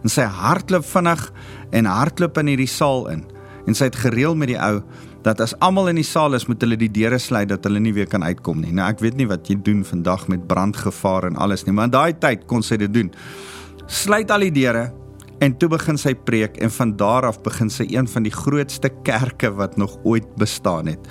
En 0.04 0.10
sy 0.10 0.24
hardloop 0.24 0.86
vinnig 0.86 1.32
en 1.72 1.86
hardloop 1.86 2.38
in 2.38 2.48
hierdie 2.48 2.72
saal 2.72 3.08
in. 3.10 3.26
En 3.68 3.74
sy 3.74 3.90
het 3.90 3.96
gereël 3.96 4.36
met 4.36 4.48
die 4.48 4.60
ou 4.60 4.82
dat 5.26 5.42
as 5.42 5.56
almal 5.66 5.90
in 5.90 5.98
die 6.00 6.06
saal 6.06 6.38
is, 6.38 6.46
moet 6.50 6.62
hulle 6.62 6.78
die 6.78 6.92
deure 6.94 7.18
sluit 7.22 7.50
dat 7.50 7.66
hulle 7.66 7.82
nie 7.82 7.96
weer 7.96 8.10
kan 8.10 8.24
uitkom 8.24 8.62
nie. 8.62 8.74
Nou 8.76 8.86
ek 8.92 9.02
weet 9.02 9.18
nie 9.18 9.30
wat 9.30 9.50
jy 9.50 9.58
doen 9.66 9.82
vandag 9.88 10.28
met 10.32 10.46
brandgevaar 10.50 11.32
en 11.32 11.40
alles 11.42 11.66
nie, 11.66 11.74
maar 11.74 11.90
in 11.90 11.96
daai 11.96 12.14
tyd 12.22 12.46
kon 12.50 12.66
sy 12.66 12.78
dit 12.82 12.94
doen. 12.94 13.10
Sluit 13.90 14.32
al 14.32 14.48
die 14.48 14.54
deure 14.54 14.92
en 15.44 15.56
toe 15.60 15.70
begin 15.74 15.98
sy 16.00 16.14
preek 16.28 16.60
en 16.64 16.72
van 16.72 16.94
daar 17.00 17.28
af 17.28 17.42
begin 17.44 17.72
sy 17.74 17.88
een 17.92 18.08
van 18.08 18.24
die 18.24 18.34
grootste 18.34 18.92
kerke 19.04 19.52
wat 19.58 19.76
nog 19.82 19.98
ooit 20.08 20.30
bestaan 20.40 20.94
het 20.94 21.10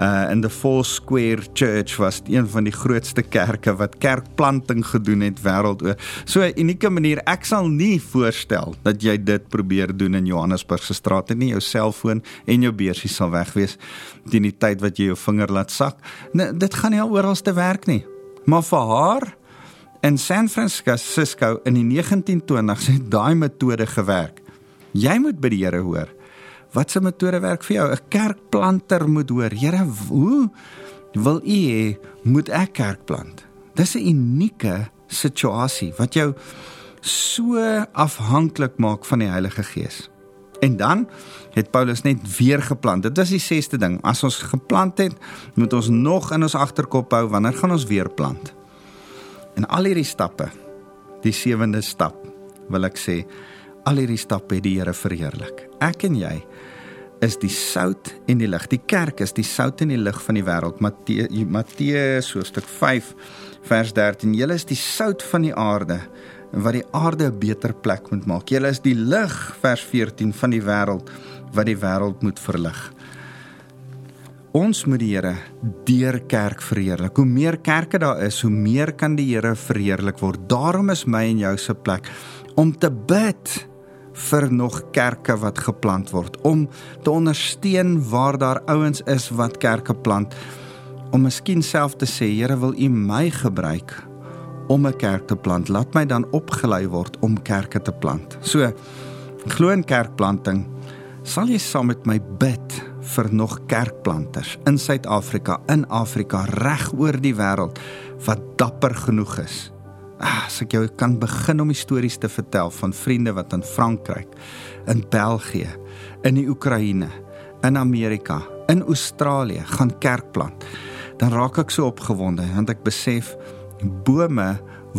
uh 0.00 0.30
in 0.30 0.40
the 0.40 0.50
Four 0.50 0.84
Square 0.84 1.42
Church 1.52 1.96
was 1.96 2.22
een 2.24 2.48
van 2.48 2.64
die 2.64 2.72
grootste 2.72 3.22
kerke 3.22 3.74
wat 3.76 3.98
kerkplanting 4.00 4.80
gedoen 4.86 5.20
het 5.20 5.42
wêreldoor. 5.44 5.98
So 6.24 6.40
'n 6.40 6.52
unieke 6.56 6.90
manier. 6.90 7.18
Ek 7.24 7.44
sal 7.44 7.68
nie 7.68 8.00
voorstel 8.00 8.74
dat 8.82 9.02
jy 9.02 9.24
dit 9.24 9.48
probeer 9.48 9.96
doen 9.96 10.14
in 10.14 10.26
Johannesburg 10.26 10.82
se 10.82 10.94
strate 10.94 11.34
nie. 11.34 11.48
Jou 11.48 11.60
selfoon 11.60 12.22
en 12.46 12.62
jou 12.62 12.72
beursie 12.72 13.10
sal 13.10 13.30
weg 13.30 13.52
wees 13.52 13.76
teen 14.30 14.42
die 14.42 14.56
tyd 14.58 14.80
wat 14.80 14.96
jy 14.96 15.04
jou 15.04 15.16
vinger 15.16 15.52
laat 15.52 15.70
sak. 15.70 15.96
Nee, 16.32 16.52
dit 16.52 16.74
gaan 16.74 16.90
nie 16.90 17.02
oral 17.02 17.34
te 17.34 17.52
werk 17.52 17.86
nie. 17.86 18.04
Maar 18.46 18.62
vir 18.62 18.86
haar 18.86 19.34
in 20.02 20.18
San 20.18 20.48
Francisco 20.48 21.60
in 21.64 21.74
die 21.74 22.02
1920s 22.02 22.86
het 22.86 23.10
daai 23.10 23.34
metode 23.34 23.86
gewerk. 23.86 24.40
Jy 24.92 25.18
moet 25.18 25.40
by 25.40 25.48
die 25.48 25.64
Here 25.64 25.80
hoor 25.80 26.08
wat 26.72 26.90
se 26.90 27.00
metode 27.00 27.40
werk 27.40 27.64
vir 27.64 27.76
jou? 27.76 27.90
'n 27.90 28.08
Kerkplanter 28.08 29.08
moet 29.08 29.30
hoor. 29.30 29.50
Here, 29.50 29.84
hoe 30.08 30.50
wil 31.12 31.40
u 31.44 31.58
hê 31.70 31.98
moet 32.22 32.48
ek 32.48 32.72
kerk 32.72 33.04
plant? 33.04 33.44
Dis 33.74 33.94
'n 33.94 34.06
unieke 34.06 34.90
situasie 35.08 35.92
wat 35.98 36.14
jou 36.14 36.34
so 37.00 37.56
afhanklik 37.92 38.78
maak 38.78 39.04
van 39.04 39.18
die 39.18 39.28
Heilige 39.28 39.62
Gees. 39.62 40.10
En 40.60 40.76
dan 40.76 41.08
het 41.56 41.70
Paulus 41.70 42.02
net 42.02 42.36
weer 42.36 42.62
geplant. 42.62 43.02
Dit 43.02 43.16
was 43.16 43.32
die 43.32 43.40
sesde 43.40 43.78
ding. 43.78 43.98
As 44.04 44.22
ons 44.22 44.36
geplant 44.36 44.98
het, 44.98 45.16
moet 45.54 45.72
ons 45.72 45.88
nog 45.88 46.32
in 46.32 46.42
ons 46.42 46.54
agterkop 46.54 47.12
hou 47.12 47.28
wanneer 47.32 47.56
gaan 47.56 47.70
ons 47.70 47.86
weer 47.88 48.10
plant. 48.12 48.52
En 49.56 49.66
al 49.66 49.88
hierdie 49.90 50.04
stappe, 50.04 50.50
die 51.24 51.32
sewende 51.32 51.80
stap, 51.80 52.16
wil 52.68 52.84
ek 52.84 53.00
sê, 53.00 53.24
al 53.88 54.02
hierdie 54.02 54.20
stappe 54.20 54.58
het 54.58 54.64
die 54.64 54.76
Here 54.78 54.92
verheerlik. 54.94 55.64
Ek 55.80 56.04
en 56.04 56.18
jy 56.20 56.36
is 57.20 57.36
die 57.40 57.52
sout 57.52 58.14
en 58.28 58.40
die 58.40 58.48
lig. 58.48 58.66
Die 58.72 58.80
kerk 58.88 59.20
is 59.20 59.34
die 59.36 59.44
sout 59.44 59.82
en 59.84 59.92
die 59.92 60.00
lig 60.00 60.18
van 60.24 60.38
die 60.38 60.44
wêreld. 60.44 60.80
Matteus 60.80 62.32
hoofstuk 62.34 62.64
5 62.64 63.14
vers 63.68 63.92
13. 63.96 64.34
Julle 64.38 64.56
is 64.56 64.66
die 64.68 64.78
sout 64.78 65.22
van 65.32 65.44
die 65.44 65.54
aarde 65.54 66.00
wat 66.50 66.74
die 66.74 66.86
aarde 66.96 67.30
'n 67.30 67.38
beter 67.38 67.72
plek 67.72 68.10
moet 68.10 68.26
maak. 68.26 68.50
Julle 68.50 68.68
is 68.68 68.80
die 68.80 68.94
lig 68.94 69.56
vers 69.60 69.84
14 69.84 70.32
van 70.32 70.50
die 70.50 70.62
wêreld 70.62 71.10
wat 71.52 71.66
die 71.66 71.76
wêreld 71.76 72.22
moet 72.22 72.38
verlig. 72.38 72.92
Ons 74.52 74.84
moet 74.84 74.98
die 74.98 75.14
Here 75.14 75.36
deur 75.86 76.20
kerk 76.26 76.62
verheerlik. 76.62 77.16
Hoe 77.16 77.26
meer 77.26 77.58
kerke 77.58 77.98
daar 77.98 78.22
is, 78.22 78.40
hoe 78.42 78.50
meer 78.50 78.92
kan 78.92 79.14
die 79.14 79.34
Here 79.34 79.54
verheerlik 79.54 80.18
word. 80.18 80.48
Daarom 80.48 80.90
is 80.90 81.06
my 81.06 81.22
en 81.28 81.38
jou 81.38 81.56
se 81.56 81.74
plek 81.74 82.10
om 82.56 82.72
te 82.78 82.90
bid 82.90 83.69
vir 84.28 84.46
nog 84.52 84.82
kerke 84.94 85.36
wat 85.40 85.58
geplant 85.64 86.12
word 86.14 86.36
om 86.46 86.66
te 87.04 87.10
ondersteun 87.10 87.96
waar 88.10 88.38
daar 88.38 88.60
ouens 88.70 89.02
is 89.06 89.30
wat 89.34 89.58
kerke 89.62 89.94
plant. 89.94 90.34
Om 91.10 91.26
miskien 91.26 91.62
self 91.62 91.96
te 91.98 92.06
sê 92.06 92.28
Here 92.30 92.58
wil 92.60 92.74
U 92.76 92.88
my 92.88 93.30
gebruik 93.30 93.94
om 94.68 94.86
'n 94.86 94.96
kerk 94.96 95.26
te 95.26 95.36
plant? 95.36 95.68
Laat 95.68 95.94
my 95.94 96.06
dan 96.06 96.26
opgelei 96.30 96.86
word 96.88 97.16
om 97.20 97.42
kerke 97.42 97.82
te 97.82 97.92
plant. 97.92 98.38
So 98.40 98.72
glo 99.46 99.70
in 99.70 99.84
kerkplanting. 99.84 100.66
Sal 101.22 101.46
jy 101.46 101.58
saam 101.58 101.86
met 101.86 102.06
my 102.06 102.20
bid 102.38 102.82
vir 103.00 103.28
nog 103.32 103.58
kerkplanters 103.66 104.58
in 104.66 104.78
Suid-Afrika 104.78 105.60
in 105.68 105.88
Afrika 105.88 106.44
reg 106.44 106.92
oor 106.92 107.20
die 107.20 107.34
wêreld 107.34 107.78
wat 108.26 108.40
dapper 108.56 108.94
genoeg 108.94 109.38
is 109.38 109.70
as 110.20 110.60
ek 110.64 110.74
jou 110.76 110.84
kan 111.00 111.16
begin 111.20 111.62
om 111.64 111.72
stories 111.74 112.18
te 112.20 112.28
vertel 112.28 112.70
van 112.76 112.92
vriende 112.92 113.32
wat 113.36 113.54
in 113.56 113.64
Frankryk, 113.64 114.28
in 114.90 115.02
België, 115.10 115.70
in 116.28 116.36
die 116.36 116.48
Oekraïne, 116.50 117.08
in 117.64 117.78
Amerika, 117.80 118.42
in 118.68 118.82
Australië 118.82 119.64
gaan 119.76 119.92
kerk 120.00 120.32
plant, 120.32 120.64
dan 121.20 121.32
raak 121.32 121.58
ek 121.60 121.72
so 121.72 121.88
opgewonde 121.90 122.46
want 122.54 122.72
ek 122.72 122.84
besef 122.84 123.34
bome 124.04 124.54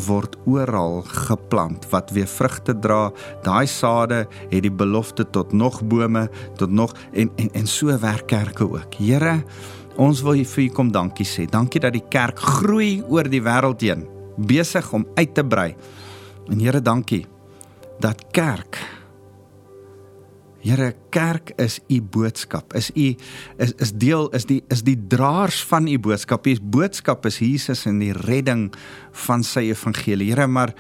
word 0.08 0.38
oral 0.48 1.02
geplant 1.28 1.84
wat 1.92 2.14
weer 2.16 2.30
vrugte 2.30 2.74
dra. 2.80 3.10
Daai 3.44 3.68
sade 3.68 4.24
het 4.52 4.64
die 4.64 4.72
belofte 4.72 5.26
tot 5.36 5.52
nog 5.54 5.82
bome, 5.84 6.30
tot 6.58 6.72
nog 6.72 6.96
en 7.12 7.34
en 7.42 7.52
en 7.54 7.68
so 7.68 7.92
werk 8.00 8.30
kerke 8.32 8.70
ook. 8.70 8.96
Here, 9.02 9.42
ons 9.98 10.24
wil 10.24 10.46
vir 10.46 10.64
U 10.64 10.70
kom 10.70 10.92
dankie 10.92 11.28
sê. 11.28 11.46
Dankie 11.50 11.82
dat 11.82 11.94
die 11.94 12.08
kerk 12.10 12.40
groei 12.40 13.04
oor 13.10 13.28
die 13.28 13.44
wêreld 13.44 13.82
heen 13.82 14.08
besig 14.48 14.94
om 14.94 15.08
uit 15.16 15.34
te 15.36 15.46
brei. 15.46 15.76
En 16.50 16.60
Here, 16.60 16.82
dankie 16.82 17.26
dat 18.02 18.26
kerk 18.32 18.80
Here, 20.62 20.94
kerk 21.10 21.56
is 21.58 21.80
u 21.90 21.98
boodskap. 22.06 22.76
Is 22.78 22.92
u 22.94 23.16
is 23.58 23.72
is 23.82 23.92
deel 23.98 24.30
is 24.30 24.46
die 24.46 24.60
is 24.70 24.84
die 24.86 24.98
draers 25.10 25.64
van 25.66 25.88
u 25.90 25.98
boodskap. 26.00 26.46
U 26.46 26.54
boodskap 26.62 27.26
is 27.26 27.40
Jesus 27.42 27.88
en 27.90 27.98
die 28.02 28.14
redding 28.14 28.68
van 29.26 29.42
sy 29.44 29.72
evangelie. 29.72 30.30
Here, 30.30 30.46
maar 30.48 30.76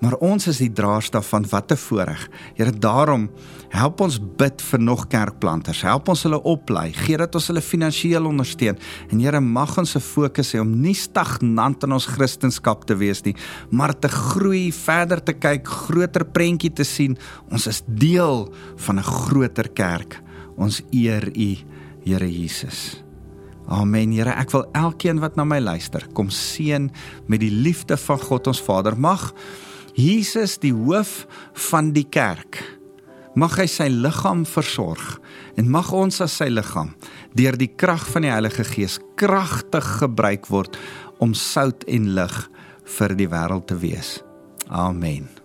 maar 0.00 0.18
ons 0.20 0.46
is 0.50 0.58
die 0.60 0.72
draers 0.72 1.08
daarvan 1.10 1.46
wat 1.50 1.72
'n 1.72 1.76
voorreg. 1.76 2.28
Here 2.54 2.72
daarom 2.72 3.30
help 3.68 4.00
ons 4.00 4.18
bid 4.36 4.62
vir 4.62 4.80
nog 4.80 5.06
kerkplanters. 5.08 5.82
Help 5.82 6.08
ons 6.08 6.22
hulle 6.22 6.42
oplei. 6.42 6.92
Gee 6.92 7.16
dat 7.16 7.34
ons 7.34 7.46
hulle 7.46 7.60
finansiëel 7.60 8.24
ondersteun. 8.24 8.78
En 9.10 9.18
Here 9.20 9.40
mag 9.40 9.78
ons 9.78 9.90
se 9.90 10.00
fokus 10.00 10.52
hê 10.52 10.60
om 10.60 10.80
nie 10.80 10.94
stagnant 10.94 11.82
in 11.82 11.92
ons 11.92 12.06
kristendom 12.06 12.84
te 12.86 12.96
wees 12.96 13.22
nie, 13.22 13.34
maar 13.70 13.98
te 13.98 14.08
groei, 14.08 14.72
verder 14.72 15.22
te 15.22 15.32
kyk, 15.32 15.66
groter 15.68 16.24
prentjie 16.24 16.72
te 16.72 16.84
sien. 16.84 17.16
Ons 17.50 17.66
is 17.66 17.82
deel 17.86 18.52
van 18.76 18.98
'n 18.98 19.02
groter 19.02 19.68
kerk. 19.68 20.22
Ons 20.56 20.82
eer 20.90 21.28
U, 21.36 21.56
Here 22.04 22.28
Jesus. 22.30 23.02
Amen. 23.68 24.12
Here, 24.12 24.30
ek 24.30 24.52
wil 24.54 24.64
elkeen 24.72 25.18
wat 25.18 25.36
na 25.36 25.44
my 25.44 25.58
luister, 25.58 26.06
kom 26.14 26.28
seën 26.30 26.90
met 27.26 27.40
die 27.40 27.50
liefde 27.50 27.96
van 27.96 28.20
God 28.22 28.46
ons 28.46 28.62
Vader. 28.62 28.94
Mag 28.98 29.32
Jesus 29.96 30.58
die 30.60 30.74
hoof 30.76 31.24
van 31.70 31.94
die 31.96 32.04
kerk. 32.04 32.58
Mag 33.36 33.56
hy 33.60 33.64
sy 33.68 33.86
liggaam 33.88 34.44
versorg 34.48 35.16
en 35.56 35.70
mag 35.72 35.88
ons 35.96 36.20
as 36.24 36.36
sy 36.40 36.50
liggaam 36.52 36.92
deur 37.36 37.56
die 37.56 37.70
krag 37.80 38.04
van 38.12 38.28
die 38.28 38.32
Heilige 38.32 38.64
Gees 38.68 38.98
kragtig 39.16 39.88
gebruik 40.02 40.48
word 40.52 40.76
om 41.20 41.32
sout 41.36 41.84
en 41.88 42.12
lig 42.16 42.36
vir 42.98 43.16
die 43.16 43.28
wêreld 43.32 43.68
te 43.72 43.80
wees. 43.80 44.18
Amen. 44.68 45.35